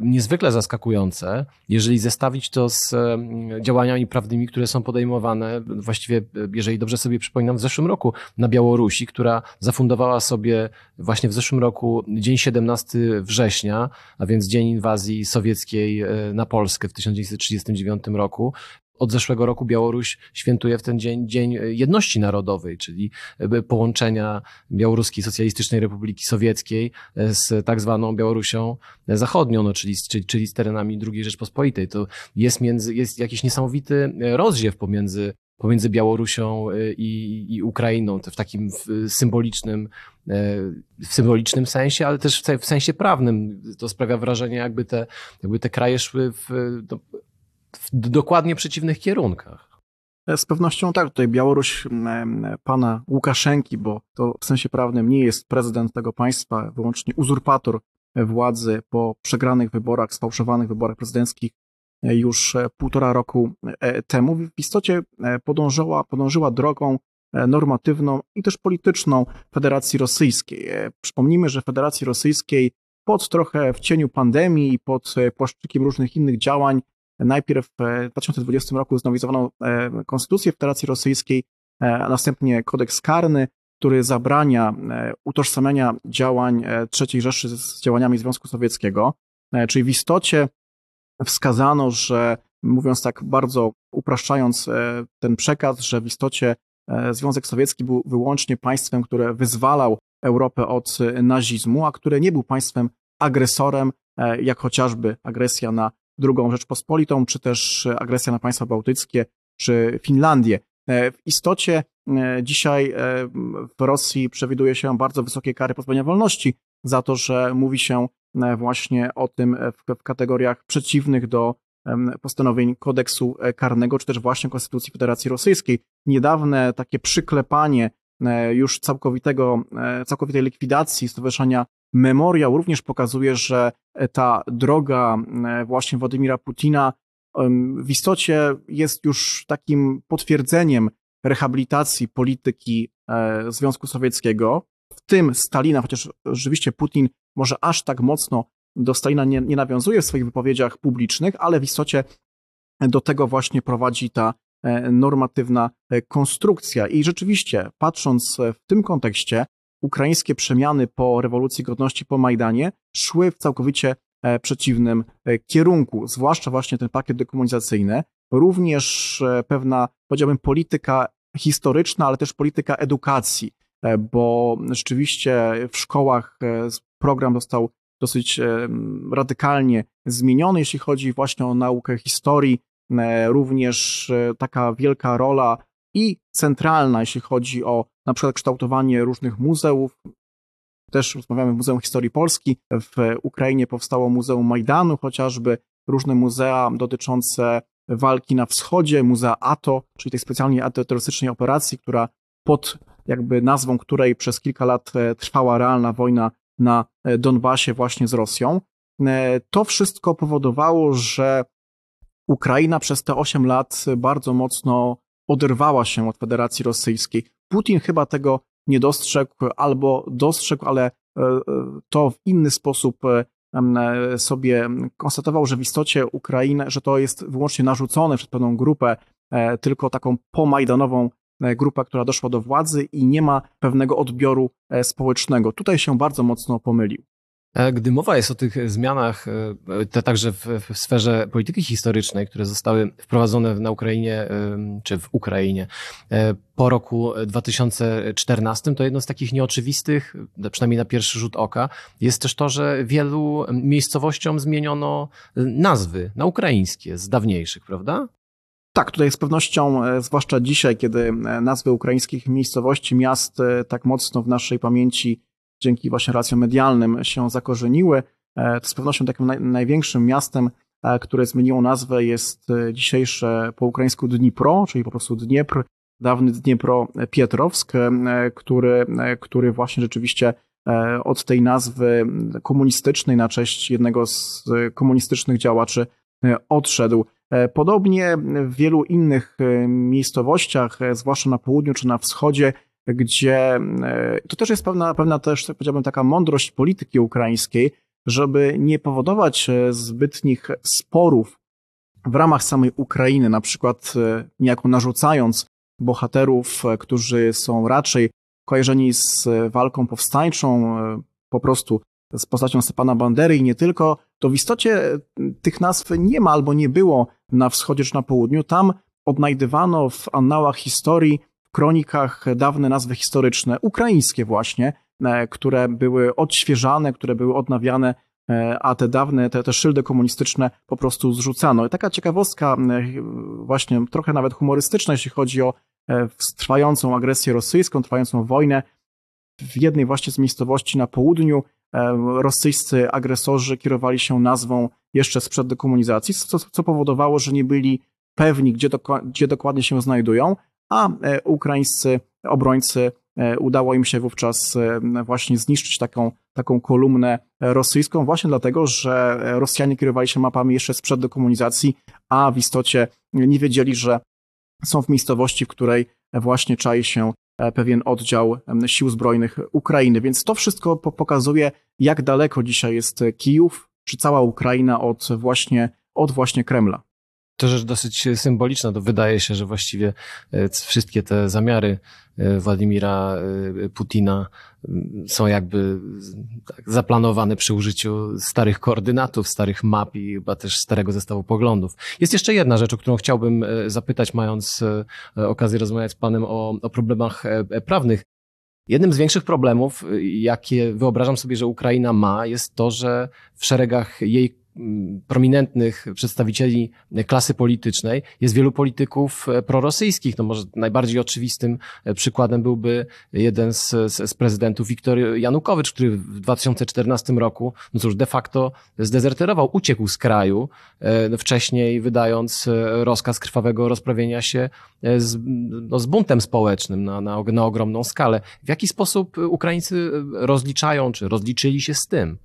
niezwykle 0.00 0.52
zaskakujące, 0.52 1.46
jeżeli 1.68 1.98
zestawić 1.98 2.50
to 2.50 2.68
z 2.68 2.92
e, 2.92 3.18
działaniami 3.60 4.06
prawnymi, 4.06 4.46
które 4.46 4.66
są 4.66 4.82
podejmowane, 4.82 5.60
właściwie, 5.60 6.22
jeżeli 6.54 6.78
dobrze 6.78 6.96
sobie 6.96 7.18
przypominam, 7.18 7.56
w 7.56 7.60
zeszłym 7.60 7.86
roku 7.86 8.12
na 8.38 8.48
Białorusi, 8.48 9.06
która 9.06 9.42
zafundowała 9.60 10.20
sobie 10.20 10.68
właśnie 10.98 11.28
w 11.28 11.32
zeszłym 11.32 11.60
roku 11.60 12.04
dzień 12.08 12.38
17 12.38 12.98
września, 13.22 13.90
a 14.18 14.26
więc 14.26 14.46
dzień 14.46 14.66
inwazji 14.66 15.24
sowieckiej 15.24 16.00
e, 16.00 16.08
na 16.34 16.46
Polskę 16.46 16.88
w 16.88 16.92
1939 16.92 18.02
roku, 18.06 18.52
od 18.98 19.12
zeszłego 19.12 19.46
roku 19.46 19.64
Białoruś 19.64 20.18
świętuje 20.34 20.78
w 20.78 20.82
ten 20.82 20.98
dzień 21.00 21.28
Dzień 21.28 21.58
Jedności 21.62 22.20
Narodowej, 22.20 22.78
czyli 22.78 23.10
e, 23.38 23.62
połączenia 23.62 24.42
Białoruskiej 24.72 25.24
Socjalistycznej 25.24 25.80
Republiki 25.80 26.24
Sowieckiej 26.24 26.92
e, 27.16 27.34
z 27.34 27.66
tak 27.66 27.80
zwaną 27.80 28.16
Białorusią 28.16 28.76
Zachodnią, 29.08 29.62
no, 29.62 29.72
czyli, 29.72 29.94
czyli, 30.08 30.24
czyli 30.24 30.46
z 30.46 30.52
terenami 30.52 31.00
II 31.12 31.24
Rzeczpospolitej. 31.24 31.88
To 31.88 32.06
jest, 32.36 32.60
między, 32.60 32.94
jest 32.94 33.18
jakiś 33.18 33.42
niesamowity 33.42 34.12
rozdziew 34.36 34.76
pomiędzy 34.76 35.34
pomiędzy 35.58 35.90
Białorusią 35.90 36.66
i, 36.96 37.46
i 37.48 37.62
Ukrainą, 37.62 38.18
w 38.18 38.36
takim 38.36 38.68
symbolicznym, 39.08 39.88
e, 40.28 40.56
w 41.00 41.06
symbolicznym 41.06 41.66
sensie, 41.66 42.06
ale 42.06 42.18
też 42.18 42.42
w 42.60 42.64
sensie 42.64 42.94
prawnym. 42.94 43.62
To 43.78 43.88
sprawia 43.88 44.16
wrażenie, 44.16 44.56
jakby 44.56 44.84
te, 44.84 45.06
jakby 45.42 45.58
te 45.58 45.70
kraje 45.70 45.98
szły 45.98 46.32
w, 46.32 46.48
no, 46.90 46.98
w 47.76 47.90
dokładnie 47.92 48.54
przeciwnych 48.54 48.98
kierunkach. 48.98 49.80
Z 50.36 50.46
pewnością 50.46 50.92
tak. 50.92 51.08
Tutaj 51.08 51.28
Białoruś 51.28 51.88
pana 52.64 53.02
Łukaszenki, 53.08 53.78
bo 53.78 54.00
to 54.14 54.34
w 54.40 54.44
sensie 54.44 54.68
prawnym 54.68 55.08
nie 55.08 55.24
jest 55.24 55.48
prezydent 55.48 55.92
tego 55.92 56.12
państwa, 56.12 56.70
wyłącznie 56.70 57.14
uzurpator 57.16 57.80
władzy 58.16 58.82
po 58.88 59.14
przegranych 59.22 59.70
wyborach, 59.70 60.14
sfałszowanych 60.14 60.68
wyborach 60.68 60.96
prezydenckich 60.96 61.52
e, 62.02 62.14
już 62.16 62.54
e, 62.54 62.66
półtora 62.76 63.12
roku 63.12 63.50
e, 63.62 64.02
temu. 64.02 64.34
W 64.34 64.50
istocie 64.58 65.02
podążyła, 65.44 66.04
podążyła 66.04 66.50
drogą 66.50 66.98
normatywną 67.48 68.20
i 68.34 68.42
też 68.42 68.58
polityczną 68.58 69.26
Federacji 69.54 69.98
Rosyjskiej. 69.98 70.68
Przypomnijmy, 71.00 71.48
że 71.48 71.62
Federacji 71.62 72.04
Rosyjskiej 72.04 72.72
pod 73.04 73.28
trochę 73.28 73.72
w 73.72 73.80
cieniu 73.80 74.08
pandemii 74.08 74.72
i 74.74 74.78
pod 74.78 75.14
płaszczykiem 75.36 75.82
różnych 75.82 76.16
innych 76.16 76.38
działań 76.38 76.82
Najpierw 77.18 77.66
w 77.66 78.10
2020 78.10 78.76
roku 78.76 78.98
znowelizowano 78.98 79.50
e, 79.62 79.90
Konstytucję 80.06 80.52
Federacji 80.52 80.86
Rosyjskiej, 80.86 81.44
e, 81.82 81.94
a 82.04 82.08
następnie 82.08 82.62
kodeks 82.62 83.00
karny, 83.00 83.48
który 83.78 84.02
zabrania 84.02 84.74
e, 84.90 85.12
utożsamiania 85.24 85.94
działań 86.04 86.64
III 87.00 87.20
Rzeszy 87.20 87.48
z 87.48 87.80
działaniami 87.80 88.18
Związku 88.18 88.48
Sowieckiego. 88.48 89.14
Czyli 89.68 89.84
w 89.84 89.88
istocie 89.88 90.48
wskazano, 91.24 91.90
że 91.90 92.36
mówiąc 92.62 93.02
tak 93.02 93.24
bardzo 93.24 93.72
upraszczając 93.92 94.68
ten 95.18 95.36
przekaz, 95.36 95.80
że 95.80 96.00
w 96.00 96.06
istocie 96.06 96.56
Związek 97.10 97.46
Sowiecki 97.46 97.84
był 97.84 98.02
wyłącznie 98.06 98.56
państwem, 98.56 99.02
które 99.02 99.34
wyzwalał 99.34 99.98
Europę 100.22 100.66
od 100.66 100.98
nazizmu, 101.22 101.86
a 101.86 101.92
które 101.92 102.20
nie 102.20 102.32
był 102.32 102.42
państwem 102.42 102.90
agresorem, 103.20 103.92
jak 104.42 104.58
chociażby 104.58 105.16
agresja 105.22 105.72
na 105.72 105.90
drugą 106.18 106.50
Rzeczpospolitą, 106.50 107.26
czy 107.26 107.38
też 107.38 107.88
agresja 107.98 108.32
na 108.32 108.38
państwa 108.38 108.66
bałtyckie, 108.66 109.26
czy 109.56 110.00
Finlandię. 110.02 110.58
E, 110.86 111.10
w 111.10 111.26
istocie 111.26 111.84
e, 112.08 112.40
dzisiaj 112.42 112.90
e, 112.90 112.94
w 113.78 113.80
Rosji 113.80 114.30
przewiduje 114.30 114.74
się 114.74 114.96
bardzo 114.96 115.22
wysokie 115.22 115.54
kary 115.54 115.74
pozbawienia 115.74 116.04
wolności 116.04 116.54
za 116.84 117.02
to, 117.02 117.16
że 117.16 117.54
mówi 117.54 117.78
się 117.78 118.08
właśnie 118.56 119.14
o 119.14 119.28
tym 119.28 119.56
w 119.98 120.02
kategoriach 120.02 120.64
przeciwnych 120.64 121.26
do 121.26 121.54
postanowień 122.20 122.76
kodeksu 122.76 123.36
karnego, 123.56 123.98
czy 123.98 124.06
też 124.06 124.18
właśnie 124.18 124.50
Konstytucji 124.50 124.92
Federacji 124.92 125.28
Rosyjskiej. 125.28 125.78
Niedawne 126.06 126.72
takie 126.72 126.98
przyklepanie 126.98 127.90
już 128.52 128.78
całkowitego, 128.78 129.62
całkowitej 130.06 130.42
likwidacji 130.42 131.08
Stowarzyszenia 131.08 131.66
memoriał 131.94 132.56
również 132.56 132.82
pokazuje, 132.82 133.36
że 133.36 133.72
ta 134.12 134.42
droga 134.46 135.16
e, 135.44 135.64
właśnie 135.64 135.98
Władimira 135.98 136.38
Putina 136.38 136.92
w 137.76 137.90
istocie 137.90 138.54
jest 138.68 139.04
już 139.04 139.44
takim 139.46 140.02
potwierdzeniem 140.08 140.90
rehabilitacji 141.24 142.08
polityki 142.08 142.92
e, 143.08 143.44
Związku 143.52 143.86
Sowieckiego, 143.86 144.66
w 144.96 145.00
tym 145.06 145.34
Stalina, 145.34 145.82
chociaż 145.82 146.08
rzeczywiście 146.24 146.72
Putin 146.72 147.08
może 147.36 147.56
aż 147.60 147.82
tak 147.82 148.00
mocno 148.00 148.44
do 148.76 148.94
Stalina 148.94 149.24
nie, 149.24 149.40
nie 149.40 149.56
nawiązuje 149.56 150.02
w 150.02 150.04
swoich 150.04 150.24
wypowiedziach 150.24 150.78
publicznych, 150.78 151.34
ale 151.38 151.60
w 151.60 151.64
istocie 151.64 152.04
do 152.80 153.00
tego 153.00 153.26
właśnie 153.26 153.62
prowadzi 153.62 154.10
ta 154.10 154.34
normatywna 154.92 155.70
konstrukcja. 156.08 156.86
I 156.86 157.04
rzeczywiście, 157.04 157.70
patrząc 157.78 158.36
w 158.38 158.66
tym 158.66 158.82
kontekście, 158.82 159.46
ukraińskie 159.84 160.34
przemiany 160.34 160.86
po 160.86 161.20
rewolucji 161.20 161.64
godności 161.64 162.06
po 162.06 162.18
Majdanie 162.18 162.72
szły 162.96 163.30
w 163.30 163.38
całkowicie 163.38 163.96
przeciwnym 164.42 165.04
kierunku, 165.46 166.06
zwłaszcza 166.06 166.50
właśnie 166.50 166.78
ten 166.78 166.88
pakiet 166.88 167.16
dekomunizacyjny, 167.16 168.02
również 168.32 169.22
pewna, 169.48 169.88
powiedziałbym, 170.08 170.38
polityka 170.38 171.06
historyczna, 171.36 172.06
ale 172.06 172.16
też 172.16 172.32
polityka 172.32 172.74
edukacji, 172.74 173.52
bo 173.98 174.58
rzeczywiście 174.70 175.52
w 175.72 175.76
szkołach 175.76 176.38
program 176.98 177.34
został 177.34 177.70
dosyć 178.00 178.40
radykalnie 179.12 179.84
zmieniony, 180.06 180.58
jeśli 180.58 180.78
chodzi 180.78 181.12
właśnie 181.12 181.46
o 181.46 181.54
naukę 181.54 181.98
historii, 181.98 182.58
e, 182.90 183.28
również 183.28 184.10
e, 184.10 184.34
taka 184.38 184.74
wielka 184.74 185.16
rola 185.16 185.58
i 185.94 186.16
centralna, 186.30 187.00
jeśli 187.00 187.20
chodzi 187.20 187.64
o 187.64 187.84
na 188.06 188.14
przykład 188.14 188.34
kształtowanie 188.34 189.04
różnych 189.04 189.38
muzeów. 189.38 190.02
Też 190.90 191.14
rozmawiamy 191.14 191.52
w 191.52 191.56
Muzeum 191.56 191.80
Historii 191.80 192.10
Polski. 192.10 192.56
W 192.72 193.16
Ukrainie 193.22 193.66
powstało 193.66 194.08
Muzeum 194.08 194.46
Majdanu, 194.46 194.96
chociażby 194.96 195.58
różne 195.88 196.14
muzea 196.14 196.70
dotyczące 196.74 197.62
walki 197.88 198.34
na 198.34 198.46
wschodzie, 198.46 199.02
Muzea 199.02 199.36
ATO, 199.40 199.82
czyli 199.98 200.10
tej 200.10 200.20
specjalnie 200.20 200.64
antyterrorystycznej 200.64 201.28
operacji, 201.28 201.78
która 201.78 202.08
pod 202.46 202.78
jakby 203.06 203.42
nazwą 203.42 203.78
której 203.78 204.16
przez 204.16 204.40
kilka 204.40 204.64
lat 204.64 204.92
e, 204.96 205.14
trwała 205.14 205.58
realna 205.58 205.92
wojna 205.92 206.30
na 206.58 206.84
e, 207.04 207.18
Donbasie 207.18 207.74
właśnie 207.74 208.08
z 208.08 208.14
Rosją. 208.14 208.60
E, 209.00 209.40
to 209.50 209.64
wszystko 209.64 210.14
powodowało, 210.14 210.94
że 210.94 211.44
Ukraina 212.28 212.78
przez 212.78 213.02
te 213.02 213.14
8 213.14 213.46
lat 213.46 213.84
bardzo 213.96 214.32
mocno 214.32 214.96
oderwała 215.28 215.84
się 215.84 216.08
od 216.08 216.16
Federacji 216.16 216.62
Rosyjskiej. 216.62 217.24
Putin 217.48 217.80
chyba 217.80 218.06
tego 218.06 218.40
nie 218.66 218.80
dostrzegł, 218.80 219.34
albo 219.56 220.04
dostrzegł, 220.10 220.66
ale 220.66 220.90
e, 221.18 221.40
to 221.88 222.10
w 222.10 222.18
inny 222.26 222.50
sposób 222.50 222.96
sobie 224.16 224.68
konstatował, 224.96 225.46
że 225.46 225.56
w 225.56 225.60
istocie 225.60 226.06
Ukraina, 226.06 226.70
że 226.70 226.80
to 226.80 226.98
jest 226.98 227.24
wyłącznie 227.26 227.64
narzucone 227.64 228.16
przez 228.16 228.28
pewną 228.28 228.56
grupę, 228.56 228.96
tylko 229.60 229.90
taką 229.90 230.16
pomajdanową 230.30 231.10
E, 231.42 231.56
grupa, 231.56 231.84
która 231.84 232.04
doszła 232.04 232.30
do 232.30 232.40
władzy 232.40 232.82
i 232.82 233.06
nie 233.06 233.22
ma 233.22 233.42
pewnego 233.58 233.96
odbioru 233.96 234.50
e, 234.70 234.84
społecznego. 234.84 235.52
Tutaj 235.52 235.78
się 235.78 235.98
bardzo 235.98 236.22
mocno 236.22 236.60
pomylił. 236.60 237.02
E, 237.54 237.72
gdy 237.72 237.92
mowa 237.92 238.16
jest 238.16 238.30
o 238.30 238.34
tych 238.34 238.70
zmianach, 238.70 239.26
te 239.90 240.02
także 240.02 240.32
w, 240.32 240.46
w, 240.46 240.78
sferze 240.78 241.26
polityki 241.32 241.62
historycznej, 241.62 242.26
które 242.26 242.46
zostały 242.46 242.90
wprowadzone 242.98 243.54
na 243.54 243.70
Ukrainie, 243.70 244.28
czy 244.82 244.98
w 244.98 245.08
Ukrainie 245.12 245.66
po 246.54 246.68
roku 246.68 247.12
2014, 247.26 248.74
to 248.74 248.84
jedno 248.84 249.00
z 249.00 249.06
takich 249.06 249.32
nieoczywistych, 249.32 250.16
przynajmniej 250.52 250.78
na 250.78 250.84
pierwszy 250.84 251.18
rzut 251.18 251.36
oka, 251.36 251.68
jest 252.00 252.22
też 252.22 252.34
to, 252.34 252.48
że 252.48 252.84
wielu 252.84 253.46
miejscowościom 253.52 254.40
zmieniono 254.40 255.08
nazwy 255.36 256.10
na 256.16 256.24
ukraińskie 256.24 256.98
z 256.98 257.08
dawniejszych, 257.08 257.64
prawda? 257.64 258.08
Tak, 258.76 258.90
tutaj 258.90 259.10
z 259.10 259.16
pewnością, 259.16 259.84
e, 259.84 260.02
zwłaszcza 260.02 260.40
dzisiaj, 260.40 260.76
kiedy 260.76 261.08
e, 261.08 261.12
nazwy 261.40 261.72
ukraińskich 261.72 262.28
miejscowości, 262.28 262.94
miast 262.94 263.40
e, 263.40 263.64
tak 263.64 263.84
mocno 263.84 264.22
w 264.22 264.28
naszej 264.28 264.58
pamięci 264.58 265.20
dzięki 265.64 265.90
właśnie 265.90 266.12
relacjom 266.12 266.40
medialnym 266.40 267.04
się 267.04 267.30
zakorzeniły, 267.30 268.02
to 268.36 268.68
z 268.68 268.74
pewnością 268.74 269.04
takim 269.04 269.26
naj, 269.26 269.40
największym 269.40 270.06
miastem, 270.06 270.50
które 271.00 271.26
zmieniło 271.26 271.62
nazwę 271.62 272.04
jest 272.04 272.46
dzisiejsze 272.72 273.52
po 273.56 273.66
ukraińsku 273.66 274.08
Dnipro, 274.08 274.64
czyli 274.68 274.84
po 274.84 274.90
prostu 274.90 275.16
Dniepr, 275.16 275.64
dawny 276.00 276.32
Dniepro 276.32 276.88
Pietrowsk, 277.10 277.72
który, 278.34 278.86
który 279.20 279.52
właśnie 279.52 279.82
rzeczywiście 279.82 280.34
od 281.04 281.24
tej 281.24 281.42
nazwy 281.42 282.06
komunistycznej 282.42 283.16
na 283.16 283.28
cześć 283.28 283.70
jednego 283.70 284.06
z 284.06 284.44
komunistycznych 284.74 285.38
działaczy 285.38 285.86
odszedł. 286.48 287.04
E, 287.30 287.48
podobnie 287.48 288.16
w 288.46 288.54
wielu 288.54 288.84
innych 288.84 289.36
e, 289.40 289.68
miejscowościach, 289.68 290.82
e, 290.82 290.94
zwłaszcza 290.94 291.30
na 291.30 291.38
południu 291.38 291.74
czy 291.74 291.86
na 291.86 291.98
wschodzie, 291.98 292.52
gdzie 292.86 293.60
to 294.28 294.36
też 294.36 294.50
jest 294.50 294.64
pewna, 294.64 294.94
pewna 294.94 295.18
też, 295.18 295.46
tak 295.46 295.56
powiedziałbym, 295.56 295.82
taka 295.82 296.04
mądrość 296.04 296.50
polityki 296.50 297.00
ukraińskiej, 297.00 297.70
żeby 298.06 298.56
nie 298.58 298.78
powodować 298.78 299.50
zbytnich 299.70 300.48
sporów 300.62 301.38
w 302.06 302.14
ramach 302.14 302.42
samej 302.42 302.72
Ukrainy, 302.76 303.28
na 303.28 303.40
przykład 303.40 303.94
niejako 304.40 304.68
narzucając 304.68 305.46
bohaterów, 305.78 306.62
którzy 306.78 307.32
są 307.32 307.68
raczej 307.68 308.10
kojarzeni 308.44 308.92
z 308.92 309.28
walką 309.50 309.86
powstańczą, 309.86 310.76
po 311.28 311.40
prostu 311.40 311.80
z 312.12 312.26
postacią 312.26 312.62
Stepana 312.62 312.94
Bandery 312.94 313.36
i 313.36 313.42
nie 313.42 313.54
tylko, 313.54 313.98
to 314.18 314.28
w 314.28 314.34
istocie 314.34 314.98
tych 315.42 315.60
nazw 315.60 315.90
nie 315.98 316.20
ma 316.20 316.30
albo 316.30 316.54
nie 316.54 316.68
było 316.68 317.06
na 317.32 317.48
wschodzie 317.48 317.84
czy 317.84 317.94
na 317.94 318.02
południu. 318.02 318.42
Tam 318.44 318.72
odnajdywano 319.06 319.90
w 319.90 320.08
annałach 320.12 320.56
historii, 320.56 321.20
kronikach 321.54 322.24
dawne 322.36 322.68
nazwy 322.68 322.94
historyczne, 322.94 323.58
ukraińskie 323.62 324.24
właśnie, 324.24 324.72
e, 325.04 325.28
które 325.28 325.68
były 325.68 326.16
odświeżane, 326.16 326.92
które 326.92 327.14
były 327.14 327.34
odnawiane, 327.34 327.94
e, 328.30 328.58
a 328.62 328.74
te 328.74 328.88
dawne, 328.88 329.30
te, 329.30 329.42
te 329.42 329.52
szyldy 329.52 329.82
komunistyczne 329.82 330.50
po 330.66 330.76
prostu 330.76 331.12
zrzucano. 331.12 331.66
I 331.66 331.70
taka 331.70 331.90
ciekawostka, 331.90 332.56
e, 332.70 332.82
właśnie 333.46 333.86
trochę 333.90 334.12
nawet 334.12 334.34
humorystyczna, 334.34 334.94
jeśli 334.94 335.10
chodzi 335.10 335.42
o 335.42 335.54
trwającą 336.36 336.96
agresję 336.96 337.32
rosyjską, 337.32 337.82
trwającą 337.82 338.24
wojnę. 338.24 338.62
W 339.40 339.62
jednej 339.62 339.86
właśnie 339.86 340.12
z 340.12 340.18
miejscowości 340.18 340.78
na 340.78 340.86
południu 340.86 341.42
rosyjscy 342.22 342.90
agresorzy 342.90 343.56
kierowali 343.56 343.98
się 343.98 344.20
nazwą 344.20 344.68
jeszcze 344.94 345.20
sprzed 345.20 345.46
dekomunizacji, 345.46 346.14
co, 346.14 346.38
co 346.38 346.62
powodowało, 346.62 347.18
że 347.18 347.32
nie 347.32 347.44
byli 347.44 347.80
pewni, 348.14 348.52
gdzie, 348.52 348.68
gdzie 349.04 349.28
dokładnie 349.28 349.62
się 349.62 349.82
znajdują, 349.82 350.36
a 350.74 350.88
e, 351.02 351.22
ukraińscy 351.22 352.00
obrońcy 352.24 352.92
e, 353.16 353.38
udało 353.38 353.74
im 353.74 353.84
się 353.84 354.00
wówczas 354.00 354.56
e, 354.56 354.80
właśnie 355.04 355.38
zniszczyć 355.38 355.78
taką, 355.78 356.12
taką 356.36 356.60
kolumnę 356.60 357.18
rosyjską, 357.40 358.04
właśnie 358.04 358.28
dlatego, 358.28 358.66
że 358.66 359.18
Rosjanie 359.38 359.76
kierowali 359.76 360.08
się 360.08 360.20
mapami 360.20 360.54
jeszcze 360.54 360.74
sprzed 360.74 361.00
dekomunizacji, 361.00 361.76
a 362.10 362.30
w 362.30 362.38
istocie 362.38 362.88
nie 363.12 363.38
wiedzieli, 363.38 363.74
że 363.74 364.00
są 364.64 364.82
w 364.82 364.88
miejscowości, 364.88 365.44
w 365.44 365.48
której 365.48 365.86
właśnie 366.12 366.56
czai 366.56 366.84
się 366.84 367.12
pewien 367.54 367.82
oddział 367.84 368.36
sił 368.66 368.90
zbrojnych 368.90 369.38
Ukrainy. 369.52 370.00
Więc 370.00 370.24
to 370.24 370.34
wszystko 370.34 370.76
pokazuje, 370.76 371.52
jak 371.78 372.02
daleko 372.02 372.42
dzisiaj 372.42 372.74
jest 372.74 373.04
Kijów, 373.16 373.68
czy 373.88 373.96
cała 373.96 374.20
Ukraina 374.20 374.80
od 374.80 375.08
właśnie, 375.16 375.68
od 375.94 376.12
właśnie 376.12 376.44
Kremla. 376.44 376.82
To 377.36 377.48
rzecz 377.48 377.62
dosyć 377.62 378.08
symboliczna, 378.14 378.72
to 378.72 378.80
wydaje 378.80 379.20
się, 379.20 379.34
że 379.34 379.46
właściwie 379.46 379.92
e, 380.32 380.48
wszystkie 380.48 381.02
te 381.02 381.28
zamiary 381.28 381.78
e, 382.18 382.40
Władimira 382.40 383.16
e, 383.64 383.68
Putina 383.68 384.26
są 385.06 385.26
jakby 385.26 385.80
tak 386.46 386.62
zaplanowane 386.66 387.36
przy 387.36 387.54
użyciu 387.54 388.18
starych 388.18 388.60
koordynatów, 388.60 389.28
starych 389.28 389.64
map 389.64 389.96
i 389.96 390.14
chyba 390.14 390.36
też 390.36 390.58
starego 390.58 390.92
zestawu 390.92 391.24
poglądów. 391.24 391.72
Jest 392.00 392.12
jeszcze 392.12 392.34
jedna 392.34 392.56
rzecz, 392.56 392.74
o 392.74 392.76
którą 392.76 392.96
chciałbym 392.96 393.44
zapytać, 393.66 394.14
mając 394.14 394.64
okazję 395.16 395.58
rozmawiać 395.58 395.92
z 395.92 395.94
Panem 395.94 396.24
o, 396.24 396.58
o 396.62 396.70
problemach 396.70 397.22
prawnych. 397.66 398.02
Jednym 398.68 398.92
z 398.92 398.96
większych 398.96 399.24
problemów, 399.24 399.84
jakie 400.02 400.72
wyobrażam 400.72 401.16
sobie, 401.16 401.36
że 401.36 401.46
Ukraina 401.46 401.92
ma, 401.92 402.26
jest 402.26 402.54
to, 402.54 402.70
że 402.70 403.08
w 403.34 403.46
szeregach 403.46 404.00
jej 404.00 404.43
prominentnych 405.06 405.86
przedstawicieli 405.94 406.70
klasy 407.06 407.34
politycznej 407.34 408.02
jest 408.20 408.34
wielu 408.34 408.52
polityków 408.52 409.28
e, 409.28 409.42
prorosyjskich. 409.42 410.18
No 410.18 410.24
może 410.24 410.42
najbardziej 410.56 410.98
oczywistym 411.00 411.58
e, 411.84 411.94
przykładem 411.94 412.42
byłby 412.42 412.86
jeden 413.12 413.52
z, 413.52 413.70
z, 413.70 414.10
z 414.10 414.14
prezydentów 414.14 414.68
Wiktor 414.68 414.98
Janukowycz, 414.98 415.72
który 415.72 415.90
w 415.90 416.20
2014 416.20 417.12
roku, 417.12 417.52
no 417.74 417.80
cóż, 417.80 417.96
de 417.96 418.06
facto 418.06 418.52
zdezerterował, 418.78 419.50
uciekł 419.52 419.88
z 419.88 419.98
kraju, 419.98 420.48
e, 420.80 421.08
no 421.08 421.18
wcześniej 421.18 421.80
wydając 421.80 422.48
rozkaz 422.82 423.20
krwawego 423.20 423.68
rozprawienia 423.68 424.22
się 424.22 424.50
z, 424.96 425.18
no 425.70 425.78
z 425.78 425.86
buntem 425.86 426.20
społecznym 426.20 426.84
na, 426.84 427.00
na, 427.00 427.22
na 427.22 427.44
ogromną 427.44 427.84
skalę. 427.84 428.20
W 428.44 428.48
jaki 428.48 428.68
sposób 428.68 429.18
Ukraińcy 429.18 429.90
rozliczają, 430.12 430.92
czy 430.92 431.08
rozliczyli 431.08 431.60
się 431.60 431.74
z 431.74 431.86
tym? 431.86 432.18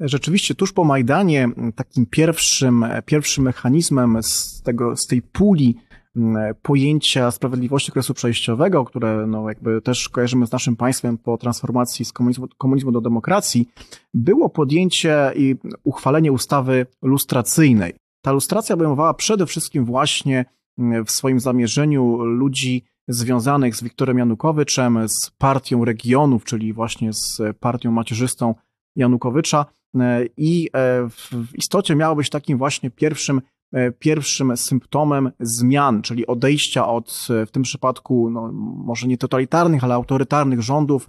Rzeczywiście, 0.00 0.54
tuż 0.54 0.72
po 0.72 0.84
Majdanie 0.84 1.48
takim 1.74 2.06
pierwszym, 2.06 2.84
pierwszym 3.04 3.44
mechanizmem 3.44 4.22
z, 4.22 4.62
tego, 4.62 4.96
z 4.96 5.06
tej 5.06 5.22
puli 5.22 5.76
pojęcia 6.62 7.30
sprawiedliwości 7.30 7.90
okresu 7.90 8.14
przejściowego, 8.14 8.84
które 8.84 9.26
no 9.26 9.48
jakby 9.48 9.82
też 9.82 10.08
kojarzymy 10.08 10.46
z 10.46 10.52
naszym 10.52 10.76
państwem 10.76 11.18
po 11.18 11.38
transformacji 11.38 12.04
z 12.04 12.12
komunizmu, 12.12 12.48
komunizmu 12.58 12.92
do 12.92 13.00
demokracji, 13.00 13.68
było 14.14 14.48
podjęcie 14.48 15.32
i 15.36 15.56
uchwalenie 15.84 16.32
ustawy 16.32 16.86
lustracyjnej. 17.02 17.94
Ta 18.22 18.32
lustracja 18.32 18.74
obejmowała 18.74 19.14
przede 19.14 19.46
wszystkim 19.46 19.84
właśnie 19.84 20.44
w 21.06 21.10
swoim 21.10 21.40
zamierzeniu 21.40 22.16
ludzi 22.24 22.84
związanych 23.08 23.76
z 23.76 23.82
Wiktorem 23.82 24.18
Janukowiczem, 24.18 25.08
z 25.08 25.30
partią 25.38 25.84
regionów, 25.84 26.44
czyli 26.44 26.72
właśnie 26.72 27.12
z 27.12 27.40
partią 27.60 27.90
macierzystą 27.90 28.54
Janukowycza. 28.96 29.66
I 30.36 30.68
w 31.10 31.54
istocie 31.54 31.96
miało 31.96 32.16
być 32.16 32.30
takim 32.30 32.58
właśnie 32.58 32.90
pierwszym 32.90 33.40
E, 33.72 33.92
pierwszym 33.92 34.56
symptomem 34.56 35.32
zmian, 35.40 36.02
czyli 36.02 36.26
odejścia 36.26 36.88
od 36.88 37.26
w 37.46 37.50
tym 37.50 37.62
przypadku, 37.62 38.30
no, 38.30 38.52
może 38.84 39.08
nie 39.08 39.18
totalitarnych, 39.18 39.84
ale 39.84 39.94
autorytarnych 39.94 40.62
rządów, 40.62 41.08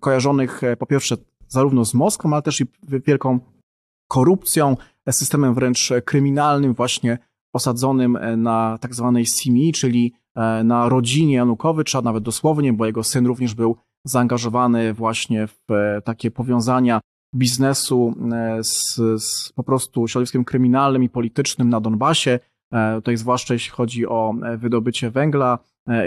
kojarzonych 0.00 0.64
e, 0.64 0.76
po 0.76 0.86
pierwsze 0.86 1.16
zarówno 1.48 1.84
z 1.84 1.94
Moskwą, 1.94 2.32
ale 2.32 2.42
też 2.42 2.60
i 2.60 2.64
wielką 3.06 3.40
korupcją, 4.08 4.76
e, 5.06 5.12
systemem 5.12 5.54
wręcz 5.54 5.90
kryminalnym, 6.04 6.74
właśnie 6.74 7.18
osadzonym 7.52 8.18
na 8.36 8.78
tak 8.80 8.94
zwanej 8.94 9.26
SIMI, 9.26 9.72
czyli 9.72 10.12
na 10.64 10.88
rodzinie 10.88 11.34
Janukowycza, 11.34 12.02
nawet 12.02 12.24
dosłownie, 12.24 12.72
bo 12.72 12.86
jego 12.86 13.04
syn 13.04 13.26
również 13.26 13.54
był 13.54 13.76
zaangażowany 14.04 14.94
właśnie 14.94 15.46
w 15.46 15.66
takie 16.04 16.30
powiązania 16.30 17.00
biznesu 17.34 18.14
e, 18.32 18.64
z, 18.64 18.94
z 19.22 19.52
po 19.52 19.62
prostu 19.62 20.08
środowiskiem 20.08 20.44
kryminalnym 20.44 21.02
i 21.02 21.08
politycznym 21.08 21.68
na 21.68 21.80
Donbasie, 21.80 22.38
e, 22.72 22.94
tutaj 22.94 23.16
zwłaszcza 23.16 23.54
jeśli 23.54 23.70
chodzi 23.70 24.06
o 24.06 24.34
e, 24.42 24.56
wydobycie 24.56 25.10
węgla. 25.10 25.58